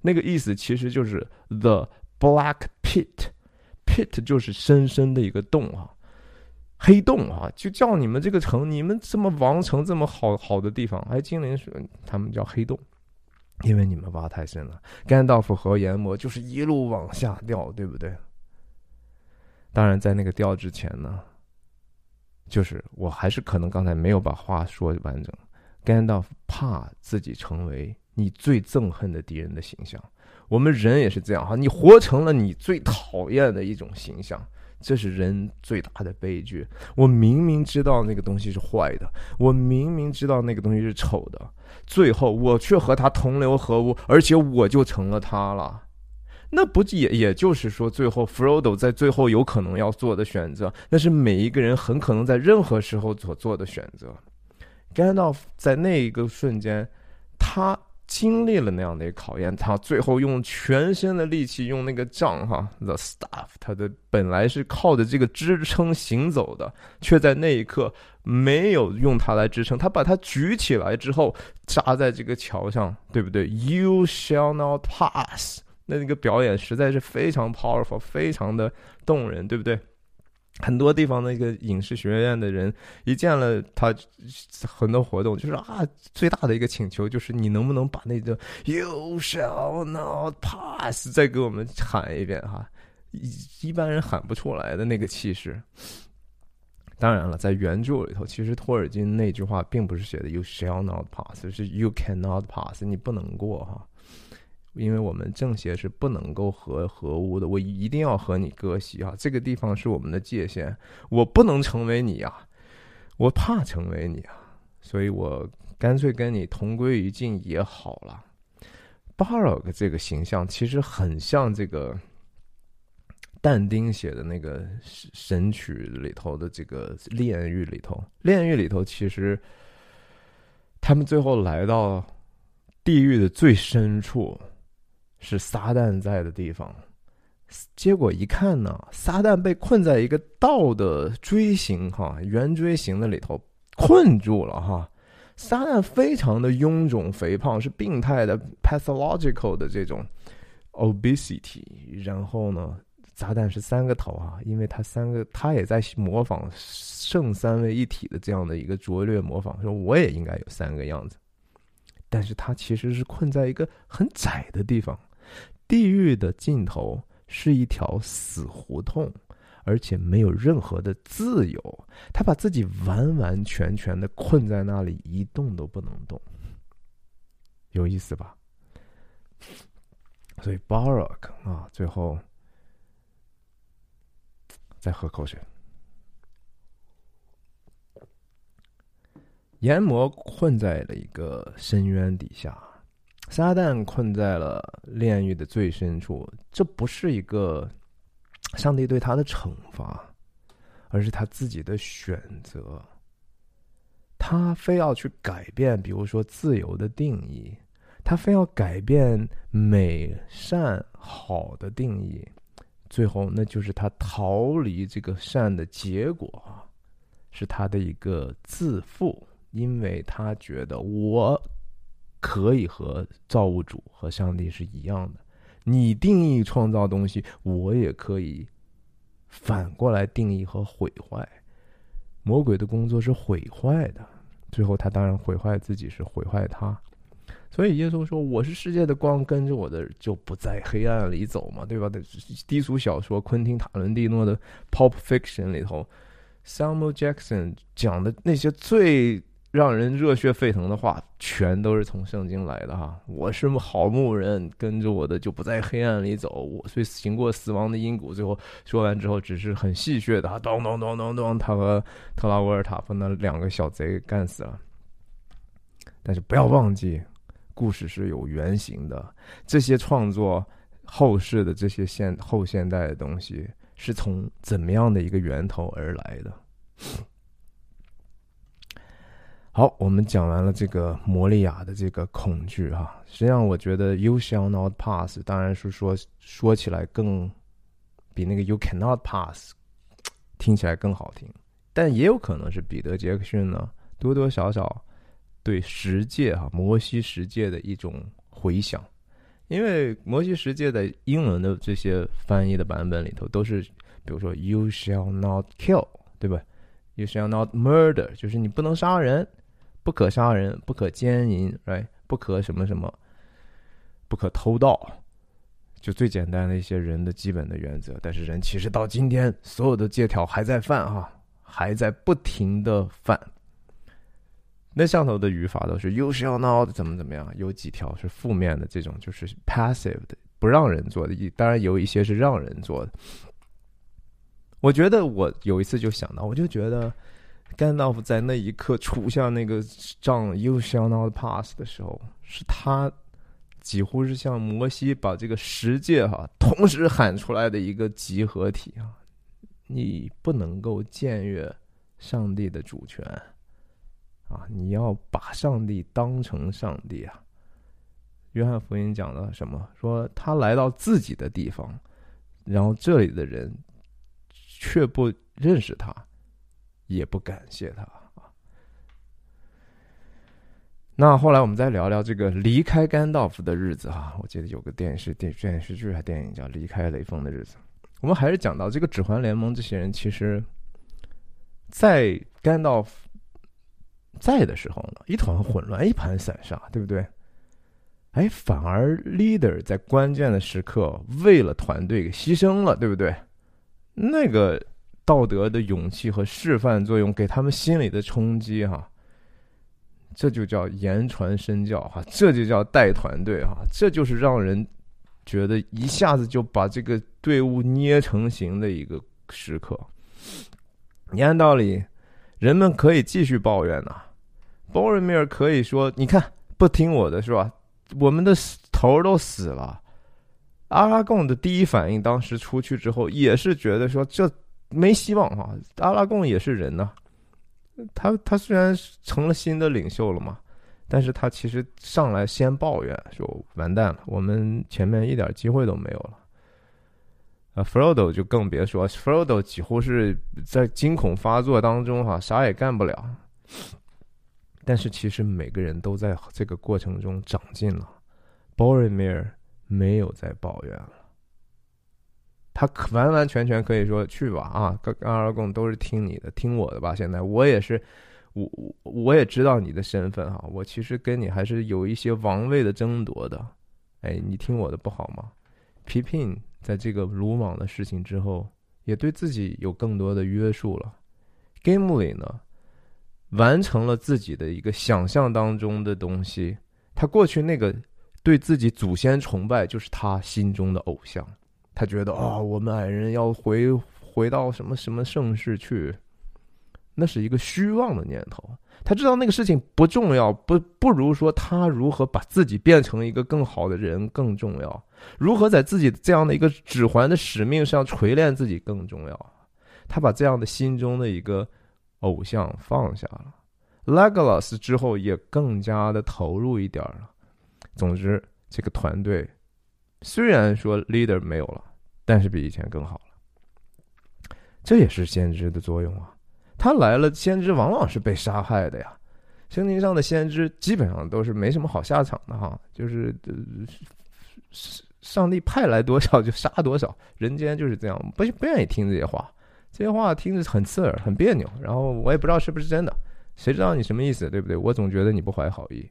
[0.00, 1.88] 那个意思其实就是 the
[2.18, 5.90] black pit，pit 就是深深的一个洞啊，
[6.78, 11.72] 黑洞啊，就叫你们这个城，你们这么王城这么好好的地方，哎，精灵说
[12.06, 12.78] 他们叫黑洞。
[13.62, 18.14] 因为你们挖太深了，甘道夫和研磨就是一路往下掉，对不对？
[19.72, 21.20] 当然，在那个掉之前呢，
[22.48, 25.32] 就是我还是可能刚才没有把话说完整。
[25.84, 30.02] 甘道夫怕自己成为你最憎恨的敌人的形象，
[30.48, 34.44] 我们人也是这样哈，你活成了你最讨厌的一种形象。
[34.80, 36.66] 这是人最大的悲剧。
[36.94, 41.50] 我明明知道那个东西是坏的，我明明知道那个东西是丑的，
[41.86, 45.82] 最后我却和他同流合污，而且我就成了他了。
[46.50, 54.14] 那不也也就是说，最后 Frodo 在最后有可能要做的选择，那是每一个人很可能在任何时候所做的选择。
[54.94, 56.88] Gandalf 在那一个瞬间，
[57.38, 57.78] 他。
[58.06, 67.92] 经历了那样的一个考验，他最后用全身的力气，用那个杖哈，the staff，他的本来是靠着这个支撑行走的，却在那一刻
[68.22, 71.34] 没有用它来支撑，他把它举起来之后，
[71.66, 75.60] 扎在这个桥上，对不对？You shall not pass。
[75.86, 78.72] 那那个表演实在是非常 powerful，非常的
[79.04, 79.78] 动人，对不对？
[80.60, 82.72] 很多地方那个影视学院的人
[83.04, 83.94] 一见了他
[84.66, 92.68] 很多活动，就是啊，最大的一个请求就是你能不能把那个 “You shall not pass” 再给我们喊一遍哈，
[93.10, 95.60] 一一般人喊不出来的那个气势。
[96.98, 103.86] 当然了，在原著里头，其实托尔金那句话并不是写的 “You shall not pass”，是 “You cannot pass”，你不能过哈。
[104.76, 109.14] 因为我们正邪是不能够合合污的，我一定要和你割席啊！
[109.18, 110.76] 这个地方是我们的界限，
[111.08, 112.46] 我不能成为你啊，
[113.16, 114.34] 我怕成为你啊，
[114.80, 115.48] 所以我
[115.78, 118.24] 干脆跟你同归于尽也好了。
[119.16, 121.98] 巴尔克这个形象其实很像这个
[123.40, 129.40] 但丁写的那个神曲里头的这个炼狱里头，炼狱里头其实
[130.80, 132.04] 他们最后来到
[132.84, 134.38] 地狱的最深处。
[135.28, 136.72] 是撒旦在的地方，
[137.74, 143.40] 结果一看呢，撒旦被困在一个道的锥形哈圆锥形的里头
[143.76, 144.88] 困住了哈。
[145.36, 150.06] 撒旦非常的臃肿肥胖，是病态的 pathological 的这种
[150.70, 151.64] obesity。
[152.04, 152.78] 然后呢，
[153.14, 161.18] 撒旦是三个头啊，因为他三个他也在模仿圣三位一体的这样的一个拙劣模仿，说我也应该有三个样子，
[162.08, 164.98] 但是他其实是困在一个很窄的地方。
[165.68, 169.12] 地狱的尽头是一条死胡同，
[169.64, 171.86] 而且没有任何的自由。
[172.12, 176.20] 他把自己完完全全的困在那里，一动都不能动。
[177.72, 178.36] 有意思吧？
[180.42, 182.18] 所以 Barak 啊，最后
[184.78, 185.40] 再喝口水。
[189.60, 192.56] 研磨困在了一个深渊底下。
[193.28, 197.68] 撒旦困在了炼狱的最深处，这不是一个
[198.56, 200.02] 上帝对他的惩罚，
[200.88, 202.80] 而是他自己的选择。
[204.18, 207.54] 他非要去改变，比如说自由的定义，
[208.02, 212.26] 他非要改变美善好的定义，
[212.88, 216.42] 最后那就是他逃离这个善的结果，
[217.30, 221.40] 是他的一个自负，因为他觉得我
[222.28, 225.20] 可以和造物主和上帝是一样的，
[225.62, 228.44] 你定义创造东西，我也可以
[229.28, 231.26] 反过来定义和毁坏。
[232.24, 234.04] 魔鬼的工作是毁坏的，
[234.50, 236.76] 最后他当然毁坏自己，是毁坏他。
[237.48, 242.02] 所以耶稣说：“我是世界的光，跟着我的就不在黑暗里走嘛，对吧？”的
[242.48, 244.36] 低俗小说，昆汀·塔伦蒂诺的
[244.72, 245.88] 《Pop Fiction》里头
[246.44, 249.22] ，Samuel Jackson 讲的那些最。
[249.56, 253.00] 让人热血沸腾的话，全都是从圣经来的哈。
[253.06, 256.28] 我是好牧人，跟着我的就不在黑暗里走。
[256.42, 261.82] 我虽行过死亡的阴谷，最后说完之后，只是很戏谑的，咚咚咚咚咚，他和
[262.14, 264.60] 特拉沃尔塔夫那两个小贼干死了。
[266.02, 267.00] 但是不要忘记，
[267.54, 269.14] 故事是有原型的。
[269.46, 270.44] 这些创作
[270.84, 276.32] 后世的这些现后现代的东西，是从怎么样的一个源头而来的？
[279.56, 283.02] 好，我们讲完了这个摩利亚的这个恐惧哈。
[283.06, 287.30] 实际上，我觉得 “You shall not pass” 当然是说说起来更
[288.12, 289.54] 比那个 “You cannot pass”
[290.36, 291.26] 听起来更好听，
[291.72, 294.84] 但也有可能是彼得杰克逊呢多多少少
[295.42, 298.84] 对十诫哈摩西十诫的一种回想，
[299.48, 303.62] 因为摩西十诫的英文的这些翻译的版本里头都是，
[304.04, 305.88] 比如说 “You shall not kill”，
[306.18, 306.42] 对吧
[306.96, 309.26] ？“You shall not murder”，就是你不能杀人。
[309.86, 311.86] 不可杀人，不可奸淫，right？
[312.08, 312.92] 不可什么什么，
[314.08, 315.00] 不可偷盗，
[315.80, 317.96] 就最简单的一些人的基本的原则。
[318.02, 321.08] 但是人其实到今天，所有的借条还在犯哈，
[321.40, 323.16] 还在不停的犯。
[324.74, 331.14] 那上头的语法都是 “you shall not” 怎么怎么样，有几条是负面的，这种就是 passive 的，不让人做的。
[331.36, 332.92] 当然有一些是让人做的。
[334.58, 336.92] 我觉得我有一次就想到，我就觉得。
[337.54, 339.62] 甘道夫在那一刻出下那个
[340.00, 342.90] 账 “You shall not pass” 的时候，是他
[343.60, 348.94] 几乎是像摩西把这个十诫哈同时喊出来的一个集合体啊！
[349.66, 351.52] 你不能够僭越
[351.98, 353.04] 上帝的主权
[354.28, 354.46] 啊！
[354.48, 357.20] 你要把上帝当成上帝啊！
[358.32, 359.66] 约翰福音讲了什么？
[359.74, 361.76] 说他来到自己的地方，
[362.44, 363.52] 然后这里的人
[364.28, 365.92] 却不认识他。
[366.86, 368.02] 也不感谢他啊。
[370.98, 374.16] 那后来我们再聊聊这个离开甘道夫的日子哈。
[374.22, 377.56] 我记得有个电视电电视剧还电影叫《离开雷锋的日子》。
[378.00, 380.42] 我们还是讲到这个指环联盟这些人，其实，
[381.68, 383.10] 在甘道夫
[384.18, 387.06] 在的时候呢，一团混乱，一盘散沙，对不对？
[388.12, 393.14] 哎，反而 leader 在关键的时刻为了团队给牺牲了，对不对？
[393.92, 394.58] 那个。
[395.06, 398.90] 道德的勇气和示范作用给他们心里的冲击，哈，
[400.16, 404.66] 这就叫言传身教，哈，这就叫带团队，哈，这就是让人
[405.24, 409.00] 觉得一下子就把这个队伍捏成型的一个
[409.30, 409.78] 时刻。
[411.12, 411.84] 你按道理，
[412.38, 414.02] 人们可以继续抱怨呐，
[414.72, 417.52] 鲍瑞米尔可以说：“你看，不听我的是吧？
[418.00, 418.34] 我们的
[418.72, 419.80] 头都死了。”
[420.68, 424.28] 阿拉贡的第一反应，当时出去之后，也是觉得说这。
[424.70, 426.90] 没希望哈，阿拉贡也是人呐，
[427.94, 430.38] 他他虽然成了新的领袖了嘛，
[430.88, 436.18] 但是他其实上来先抱怨说完蛋了，我们前面一点机会都没有了。
[437.54, 440.14] 啊，f r o d o 就更别说，f r o d o 几乎是
[440.44, 443.08] 在惊恐发作当中哈，啥也干不了。
[444.64, 447.88] 但是其实每个人都在这个过程中长进了
[448.56, 449.34] b o r i m i r
[449.68, 450.92] 没有再抱怨了。
[452.58, 456.94] 他可完完全全可以说去吧啊，跟阿拉贡都是听你的，听我的吧。
[456.94, 457.78] 现在我也是，
[458.32, 463.46] 我我我也知道你的身份哈，我其实跟你还是有一些王位的争夺的。
[464.00, 465.30] 哎，你听我的不好吗？
[465.84, 468.48] 皮聘在这个鲁莽的事情之后，
[468.84, 470.94] 也对自己有更多的约束了。
[471.62, 472.40] Game 里呢，
[473.32, 476.56] 完成了自己的一个想象当中的东西。
[476.94, 477.74] 他过去那个
[478.22, 481.22] 对自己祖先崇拜，就是他心中的偶像。
[481.76, 483.70] 他觉得啊，我们矮人要回
[484.00, 485.94] 回到什么什么盛世去，
[486.94, 488.42] 那是一个虚妄的念头。
[488.82, 494.84] 他知道那个事情不重要，不不如说他如何把自己变成一个更好的人更重要，
[495.18, 499.32] 如何在自己这样的一个指环的使命上锤炼自己更重要。
[499.86, 501.46] 他把这样的心中的一个
[502.00, 503.34] 偶像放下了。
[503.84, 507.10] Legolas 之后也更加的投入一点了。
[507.74, 509.28] 总之，这个团队
[510.02, 511.62] 虽然说 leader 没有了，
[512.04, 513.00] 但是比以前更好了。
[514.62, 516.12] 这也是先知的作用啊！
[516.58, 518.92] 他来了，先知往往是被杀害的呀。
[519.48, 523.14] 圣经上的先知基本上都是没什么好下场的哈，就是
[525.00, 529.30] 上帝派来多少就杀多少，人间就是这样，不不愿意听这些话，
[529.70, 531.48] 这些话听着很刺耳，很别扭。
[531.60, 532.92] 然后我也不知道是不是真的，
[533.36, 534.56] 谁知道你什么意思，对不对？
[534.56, 535.88] 我总觉得你不怀好意。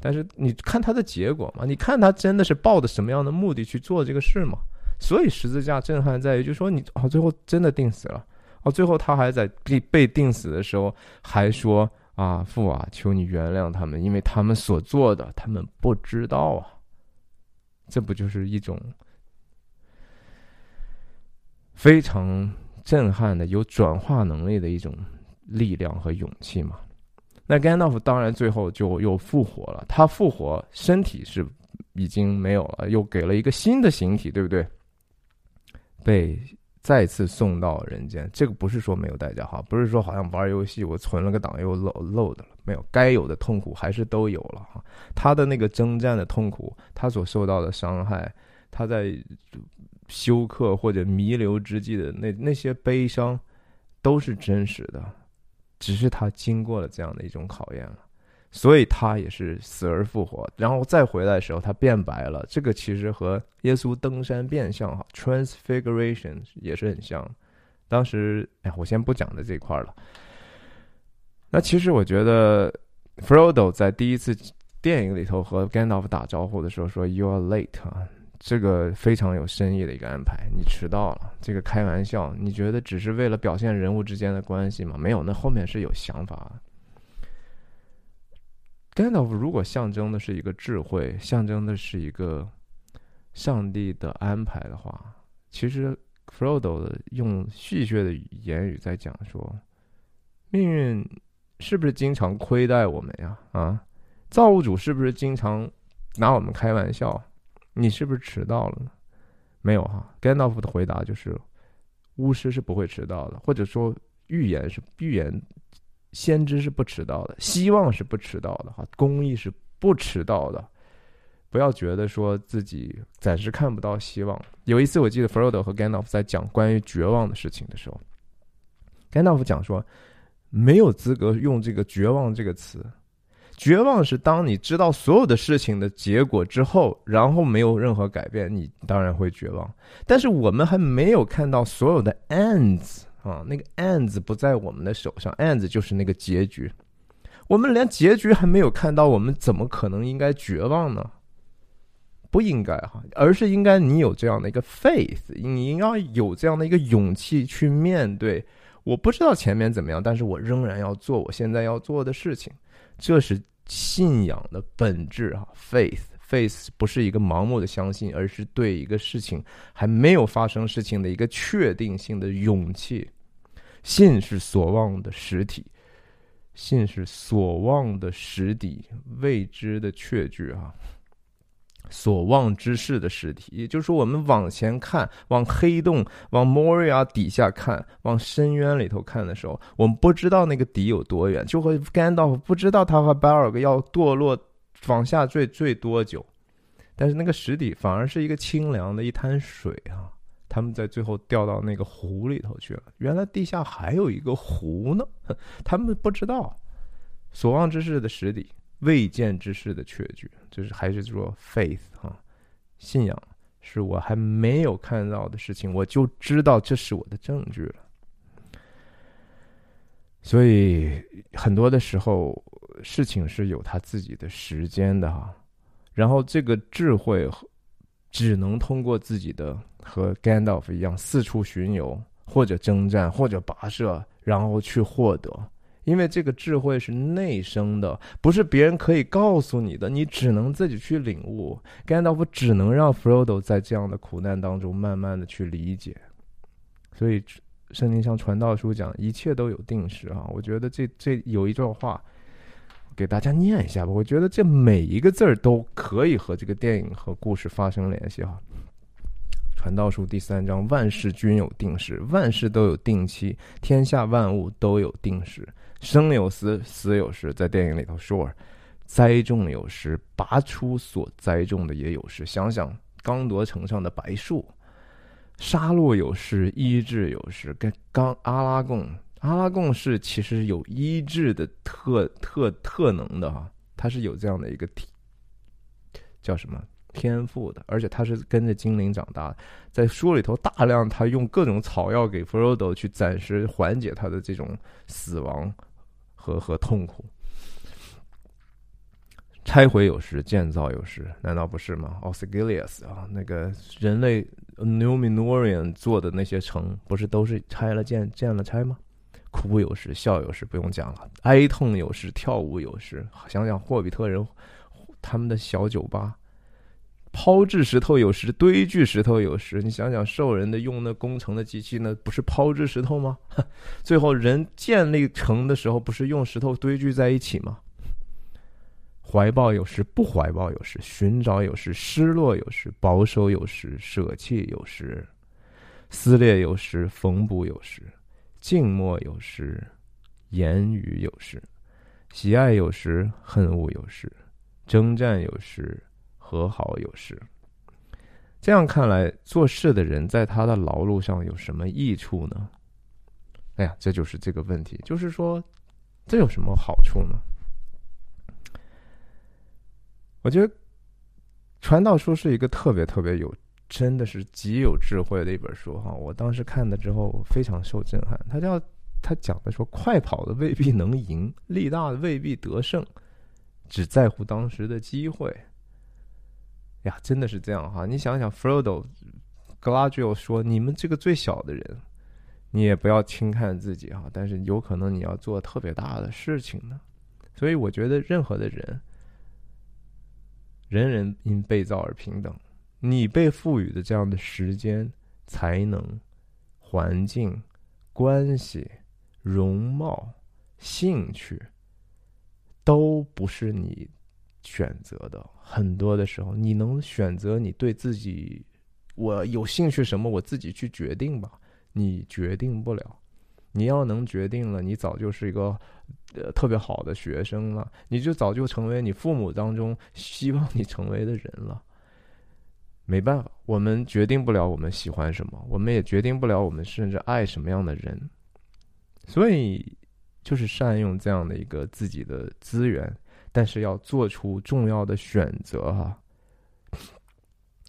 [0.00, 1.64] 但是你看他的结果嘛？
[1.64, 4.58] 你看他真的是抱着什么样的目的去做这个事吗？
[5.00, 8.24] 所以十字架震撼在于，就是说你哦，最后真的定死了
[8.62, 16.66] 哦，最后他还在被被定死的时候还说啊，父啊，求你原谅他们，因为他们所做的，他们不知道啊。
[17.88, 18.78] 这不就是一种
[21.74, 22.52] 非常
[22.84, 24.94] 震撼的、有转化能力的一种
[25.44, 26.80] 力量和勇气吗？
[27.50, 31.44] 那甘道夫当然最后就又复活了，他复活身体是
[31.94, 34.64] 已经没有了，又给了一个新的形体，对不对？
[36.04, 36.38] 被
[36.82, 44.84] 再次送到人间，这个不是说没有代价哈，不是说好像玩游戏我存了个档又漏漏的了，没有，该有的痛苦还是都有了哈。
[45.14, 48.30] 他的那个征战的痛苦，他所受到的伤害，
[48.70, 49.12] 他在
[50.08, 53.38] 休克或者弥留之际的那那些悲伤，
[54.02, 55.02] 都是真实的。
[55.78, 57.98] 只是他经过了这样的一种考验了，
[58.50, 62.44] 所以他也是死而复活，然后再回来的时候他变白了。
[62.48, 67.28] 这个其实和耶稣登山变相哈，transfiguration 也是很像。
[67.88, 69.94] 当时哎，我先不讲的这一块了。
[71.50, 72.72] 那其实我觉得
[73.18, 74.36] ，Frodo 在第一次
[74.82, 78.06] 电影里头和 Gandalf 打招呼的时候说 “You are late” 啊。
[78.38, 84.96] 这个非常有深意的一个安排，你迟到了，这个开玩笑，你觉得只是为了表现人物之间的关系吗？
[84.96, 86.52] 没有，那后面是有想法。
[88.94, 92.48] Gandalf 如果象征的是一个智慧，象征的是一个
[93.34, 95.14] 上帝的安排的话，
[95.50, 98.12] 其实 Frodo 用戏谑的
[98.42, 99.56] 言语在讲说，
[100.50, 101.04] 命运
[101.60, 103.38] 是不是经常亏待我们呀？
[103.52, 103.84] 啊，
[104.30, 105.68] 造物主是不是经常
[106.16, 107.20] 拿我们开玩笑？
[107.78, 108.90] 你是不是迟到了呢？
[109.62, 110.12] 没有哈。
[110.20, 111.38] Gandalf 的回答就是：
[112.16, 113.94] 巫师是不会迟到的，或者说
[114.26, 115.40] 预言是预言，
[116.12, 120.66] 先知是不迟到的，希望是不迟到的哈，公益是不迟到的。
[121.50, 124.38] 不要觉得说自己暂时看不到希望。
[124.64, 128.00] 有一次我记得 Frodo 和 Gandalf 在讲关于绝望的事情的时候
[129.10, 129.84] ，Gandalf 讲说
[130.50, 132.84] 没有资格用这个“绝望”这个词。
[133.58, 139.68] 绝望是当你知道所有的事情的结果之后，然后没有任何改变，你当然会绝望。
[140.06, 146.70] 但是我们还没有看到所有的 ends 啊，那个 ends 不在我们的手上，ends 就是那个结局。
[147.48, 151.10] 我们连结局还没有看到，我们怎么可能应该绝望呢？
[152.30, 158.46] 不应该哈，而是应该你有这样的一个 faith，你要有这样的一个勇气去面对。
[158.84, 162.52] 我不知道前面怎么样，但是我仍然要做我现在要做的事情。
[162.98, 169.42] 这是信仰的本质啊，faith，faith 不是一个盲目的相信，而是对一个事情
[169.72, 173.08] 还没有发生事情的一个确定性的勇气。
[173.84, 175.64] 信是所望的实体，
[176.54, 178.84] 信是所望的实底，
[179.20, 180.74] 未知的确据啊。
[181.90, 194.38] 所望之事的实体，也就是说，我们往前看，往黑洞、往 Moria 底下看，往深渊里头看的时候，我们不知道那个底有多远，就和 Gandalf 不知道他和 b a r g 要堕落
[194.86, 196.24] 往下坠坠多久，
[196.94, 200.10] 但是那个实底反而是一个清凉的一滩水啊！
[200.48, 205.04] 他们在最后掉到那个湖里头去了，原来地下还有一个湖呢，
[205.62, 206.58] 他们不知道
[207.32, 208.48] 所望之事的实底。
[208.80, 212.16] 未见之事的确据，就是还是说 faith 哈，
[212.78, 213.22] 信仰
[213.60, 217.74] 是我还没有看到的事情，我就知道这是我的证据了。
[220.22, 221.02] 所以
[221.32, 222.40] 很多的时候，
[222.82, 225.34] 事情是有它自己的时间的哈。
[225.94, 227.28] 然后这个智慧
[228.10, 235.50] 只能通过自己的和 Gandalf 一样四处巡游，或者征战，或者跋涉，然后去获得。
[235.88, 241.58] 因为这个智慧是内生的，不是别人可以告诉你的，你只能自己去领悟。
[241.86, 245.96] 甘道夫只能让 Frodo 在这样的苦难当中慢慢的去理解。
[246.94, 247.24] 所以
[247.70, 251.98] 圣经上传道书讲一切都有定时啊，我觉得这这有一段话
[252.94, 253.90] 给大家念一下吧。
[253.90, 258.38] 我觉得这每一个字儿都可以和这个电影和故事发生联系哈。
[259.58, 265.46] 传道书第三章，万事均有定时，万事都有定期，天下万物都有定时。
[265.80, 268.30] 生有死，死有时，在电影里头说，
[268.84, 272.24] 栽种有时，拔出所栽种的也有时。
[272.24, 274.46] 想想刚铎城上的白树，
[275.38, 277.52] 杀戮有时，医治有时。
[277.54, 278.88] 跟刚阿拉贡，
[279.18, 284.86] 阿拉贡是其实有医治的特特特能的哈，他是有这样的一个体，
[286.22, 286.62] 叫什么？
[286.98, 289.34] 天赋的，而且他是跟着精灵长大，
[289.70, 295.52] 在书里头大量他用各种草药给弗罗多去暂时缓解他的这种死亡
[296.14, 297.04] 和和痛苦。
[299.44, 304.26] 拆毁有时，建造有时，难道不是吗 o s g i l i u s 啊，那个人类
[304.56, 308.76] Numenorian 做的那些城，不是都是拆了建，建了拆吗？
[309.30, 311.08] 哭有时，笑有时，不用讲了。
[311.22, 313.06] 哀痛有时，跳舞有时。
[313.26, 314.26] 想想霍比特人
[315.00, 316.14] 他们的小酒吧。
[317.12, 319.62] 抛掷石头有时，堆聚石头有时。
[319.62, 323.18] 你想想，兽人的用那工程的机器，那不是抛掷石头吗？
[323.82, 327.60] 最后人建立城的时候，不是用石头堆聚在一起吗？
[329.02, 335.02] 怀抱有时，不怀抱有时；寻找有时，失落有时；保守有时，舍弃有时；
[335.88, 337.80] 撕裂有时，缝补有时；
[338.38, 339.66] 静默有时，
[340.28, 341.38] 言语有时；
[342.12, 344.08] 喜爱有时，恨恶有时；
[344.66, 345.82] 征战有时。
[346.28, 347.18] 和好有时，
[348.38, 352.50] 这样看来，做事的人在他的劳碌上有什么益处呢？
[353.56, 355.42] 哎呀，这就是这个问题，就是说，
[356.06, 357.18] 这有什么好处呢？
[360.20, 360.46] 我觉得
[361.62, 363.34] 《传道书》是一个特别特别有，
[363.66, 365.92] 真的是极有智慧的一本书哈。
[365.92, 368.20] 我当时看了之后非常受震撼。
[368.28, 368.60] 他叫
[369.00, 372.84] 他讲的说，快跑的未必能赢，力大的未必得胜，
[373.66, 375.34] 只在乎当时的机会。
[376.82, 377.84] 呀，真的是这样哈！
[377.84, 378.86] 你想想，Frodo、
[379.58, 381.80] 格拉吉欧说：“你们这个最小的人，
[382.52, 384.08] 你也不要轻看自己哈。
[384.12, 386.80] 但是有可能你要做特别大的事情呢。
[387.34, 388.80] 所以我觉得，任何的人，
[390.68, 392.34] 人人因被造而平等。
[392.78, 394.90] 你被赋予的这样的时间、
[395.26, 396.00] 才能、
[396.60, 397.42] 环境、
[397.92, 398.70] 关系、
[399.20, 400.08] 容貌、
[400.58, 401.42] 兴趣，
[402.62, 403.90] 都不是你。”
[404.48, 408.42] 选择的很多的时候，你能选择你对自己，
[408.94, 411.32] 我有兴趣什么，我自己去决定吧。
[411.72, 412.96] 你决定不了，
[413.52, 415.54] 你要能决定了，你早就是一个
[416.14, 421.62] 呃特别好的学生了，你就早就成为你父母当中希望你成为的人了。
[422.86, 428.00] 没办法，我们决定不了我们喜欢什么，我们也决定不了我们甚至爱什么样的人，
[429.06, 429.76] 所以
[430.24, 432.90] 就是善用这样的一个自己的资源。
[433.38, 435.96] 但是要做出重要的选择哈，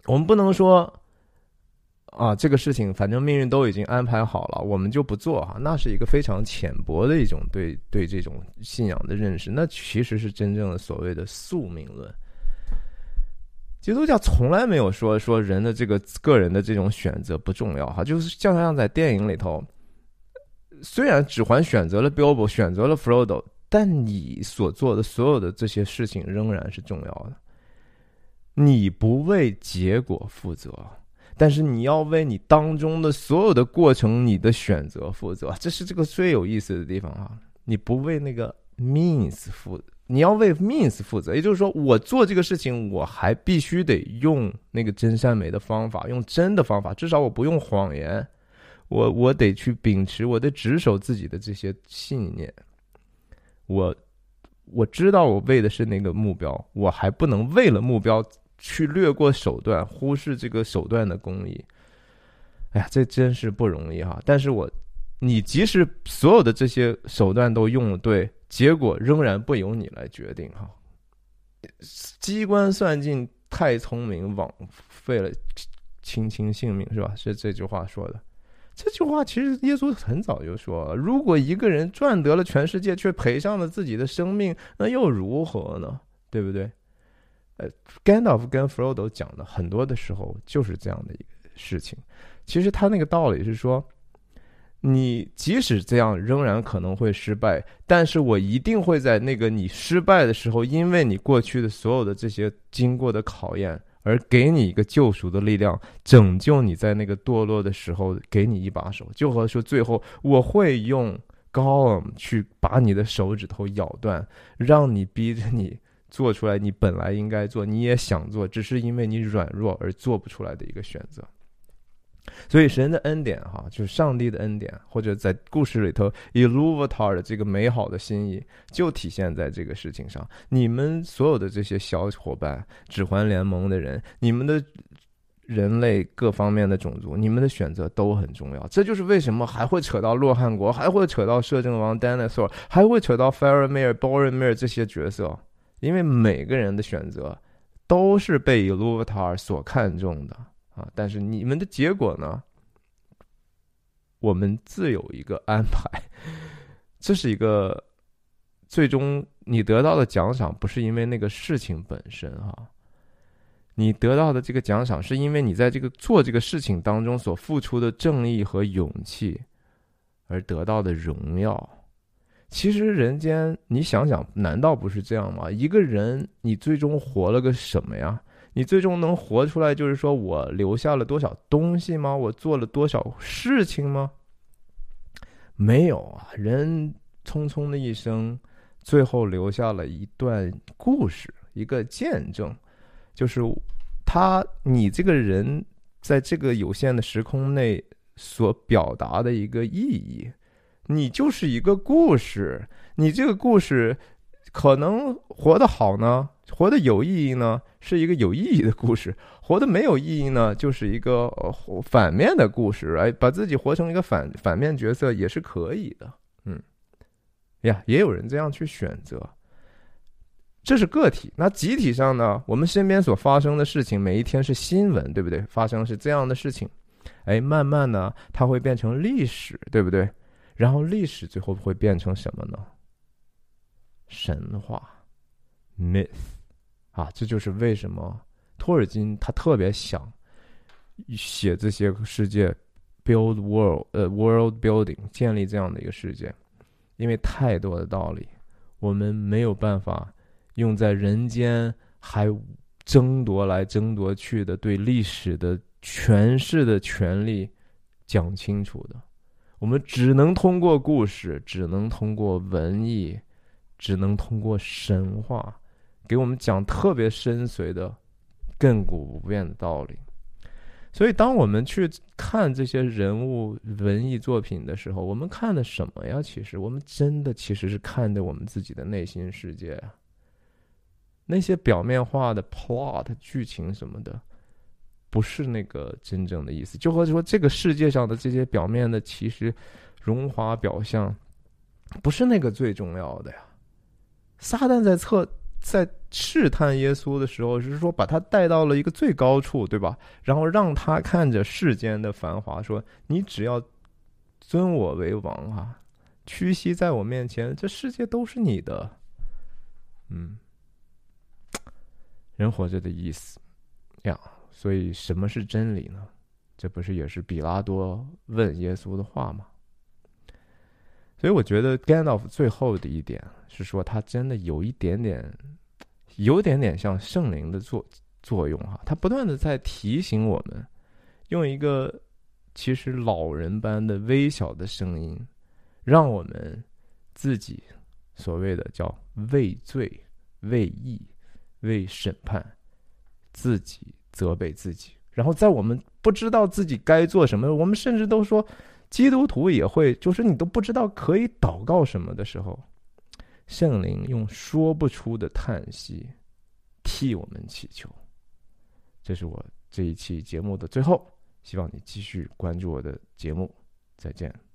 [0.06, 0.92] 我们不能说
[2.06, 12.12] 啊，这个事情反正命运都已经安排好了，我们就不做哈，那是一个非常浅薄的一种对对这种信仰的认识，那其实是真正的所谓的宿命论。
[13.80, 19.64] 基督教从来没有说说人的这个个人的这种选择不重要哈，就是就像在电影里头，
[20.82, 23.44] 虽然指环选择了 Bilbo，选择了 Frodo。
[23.70, 27.32] 但你所做的所有的这些事情仍然是重要的。
[28.54, 30.70] 你不为结果负责，
[31.38, 35.54] 但是你要为你当中的所有的过程、你的选择负责。
[35.58, 37.30] 这是这个最有意思的地方啊！
[37.64, 41.34] 你不为那个 means 负，你要为 means 负责。
[41.34, 48.26] 也就是说，我做这个事情，我还必须得用那个真善美的方法，用真的方法，至少我不用谎言。
[48.88, 52.52] 我我得去秉持，我得执守自己的这些信念。
[53.70, 53.94] 我
[54.64, 58.24] 我知道我为的是那个目标，我还不能为了目标
[58.58, 61.64] 去略过手段，忽视这个手段的公益。
[62.72, 64.20] 哎呀，这真是不容易哈！
[64.24, 64.68] 但是我，
[65.20, 70.68] 你即使所有的这些手段都用了对，结果仍然不由你来决定哈。
[72.18, 74.52] 机关算尽太聪明，枉
[74.88, 75.30] 费了
[76.02, 77.14] 卿卿性命，是吧？
[77.14, 78.20] 是这句话说的。
[78.82, 86.00] 这句话其实耶稣很早就说了：如果一个人赚得了全世界，却赔上了自己的生命，那又如何呢？
[86.30, 86.70] 对不对？
[87.58, 87.68] 呃，
[88.02, 91.98] 甘道夫跟弗罗多讲的很多的时候就是这样的一个事情。
[92.46, 93.86] 其实他那个道理是说，
[94.80, 103.78] 你即使这样，仍然可能会失败，但是我一定会在那个你失败的时候，因为你过去的所有的这些经过的考验。
[104.02, 111.18] 而给你一个救赎的力量，拯救你在那个堕落的时候，给你一把手，就和说最后我会用
[111.50, 115.78] 高昂去把你的手指头咬断，让你逼着你
[116.08, 121.26] 做出来你本来应该做，你也想做，只是因为你软弱而做不出来的一个选择。
[122.48, 130.26] 所以神的恩典哈，就是上帝的恩典，或者在故事里头 i l u v a 的这个美好的心意，就体现在这个事情上。
[130.48, 134.62] 你们所有的这些小伙伴，指环联盟的人，你们的
[135.46, 138.66] 人类各方面的种族，你们的选择都很重要。
[138.68, 145.38] 这就是为什么还会扯到洛汗国，还会扯到摄政王 Dinosaur，还会扯到 Faramir、Boromir 这些角色，
[145.80, 147.36] 因为每个人的选择
[147.86, 150.36] 都是被 i l u v a 所看重的。
[150.80, 150.90] 啊！
[150.94, 152.42] 但是你们的结果呢？
[154.18, 155.88] 我们自有一个安排，
[157.00, 157.82] 这是一个
[158.68, 162.68] 最终你得到的奖赏，不是因为那个事情本身哈。
[163.74, 169.40] 你得到的这个奖赏，是因为你在这个做这个事情当中所付出的正义和勇气
[170.26, 171.70] 而得到的荣耀。
[172.50, 175.50] 其实人间，你想想，难道不是这样吗？
[175.50, 178.20] 一个人，你最终活了个什么呀？
[178.52, 182.16] 你最终能活出来，就是说我留下了多少东西吗？
[182.16, 184.10] 我做了多少事情吗？
[185.56, 186.94] 没有啊，人
[187.24, 188.38] 匆匆的一生，
[188.82, 192.56] 最后留下了一段故事，一个见证，
[193.14, 193.40] 就是
[194.04, 195.64] 他，你这个人
[196.00, 197.84] 在这个有限的时空内
[198.16, 200.30] 所表达的一个意义，
[200.86, 202.66] 你就是一个故事，
[202.96, 203.96] 你这个故事
[204.50, 206.30] 可能活得好呢。
[206.50, 209.12] 活得有意义呢，是一个有意义的故事；
[209.42, 211.30] 活得没有意义呢，就是一个
[211.82, 212.96] 反面的故事。
[212.96, 216.12] 哎，把自己活成一个反反面角色也是可以的。
[216.44, 216.62] 嗯，
[217.62, 219.28] 呀，也有人这样去选择。
[220.62, 222.42] 这是个体，那集体上呢？
[222.46, 225.40] 我们身边所发生的事情，每一天是新闻，对不对？
[225.48, 226.68] 发生是这样的事情，
[227.24, 230.08] 哎，慢慢呢，它会变成历史，对不对？
[230.54, 232.58] 然后历史最后会变成什么呢？
[234.08, 234.86] 神话
[235.78, 236.08] ，myth。
[236.92, 238.20] 啊，这就是为什么
[238.58, 240.12] 托尔金他特别想
[241.16, 242.54] 写这些世界
[243.04, 246.34] ，build world，呃，world building，建立这样的一个世界，
[246.96, 248.28] 因为太多的道理，
[248.78, 250.12] 我们没有办法
[250.54, 252.26] 用在人间还
[252.84, 257.48] 争夺来争夺去的对历史的诠释的权利
[258.04, 259.00] 讲清楚的，
[259.58, 263.18] 我们只能通过故事，只能通过文艺，
[263.78, 265.59] 只能通过神话。
[266.10, 267.94] 给我们讲特别深邃的、
[268.58, 269.96] 亘古不变的道理。
[270.92, 276.20] 所以，当我们去看这些人物文艺作品的时候，我们看的什么呀？
[276.20, 279.94] 其实，我们真的其实是看的我们自己的内心世界啊。
[281.26, 284.20] 那些表面化的 plot 剧情什么的，
[285.10, 286.76] 不是那个真正的意思。
[286.76, 289.54] 就或者说，这个世界上的这些表面的，其实
[290.02, 291.14] 荣华表象，
[292.02, 293.36] 不是那个最重要的呀。
[294.38, 295.24] 撒旦在测。
[295.60, 299.96] 在试探耶稣的时候，是说把他带到了一个最高处，对吧？
[300.22, 303.62] 然后让他看着世间的繁华，说：“你只要
[304.40, 305.80] 尊我为王啊，
[306.26, 308.98] 屈膝在我面前，这世界都是你的。”
[310.08, 310.38] 嗯，
[312.36, 313.38] 人活着的意思
[314.02, 314.18] 呀。
[314.50, 316.06] 所以，什么是真理呢？
[316.56, 319.46] 这不是也是比拉多问耶稣的话吗？
[321.20, 325.32] 所以，我觉得 Gandalf 最后的一点是说，他真的有一点点。
[326.16, 327.82] 有点点像圣灵的作
[328.20, 330.66] 作用哈，他不断的在提醒我们，
[331.28, 331.98] 用一个
[332.54, 335.18] 其实老人般的微小的声音，
[335.82, 336.62] 让我们
[337.14, 337.62] 自己
[338.16, 338.94] 所谓的叫
[339.32, 339.90] 畏罪、
[340.40, 341.00] 畏义、
[341.60, 342.44] 畏审判，
[343.32, 344.92] 自己责备自己。
[345.12, 348.46] 然后在我们不知道自己该做什么，我们甚至都说
[348.90, 352.58] 基督徒也会，就是你都不知道可以祷告什么的时候。
[353.46, 356.08] 圣灵用说不出的叹息
[356.84, 357.88] 替我们祈求，
[359.02, 361.04] 这是我这一期节目的最后。
[361.42, 363.52] 希望你继续关注我的节目，
[363.96, 364.49] 再见。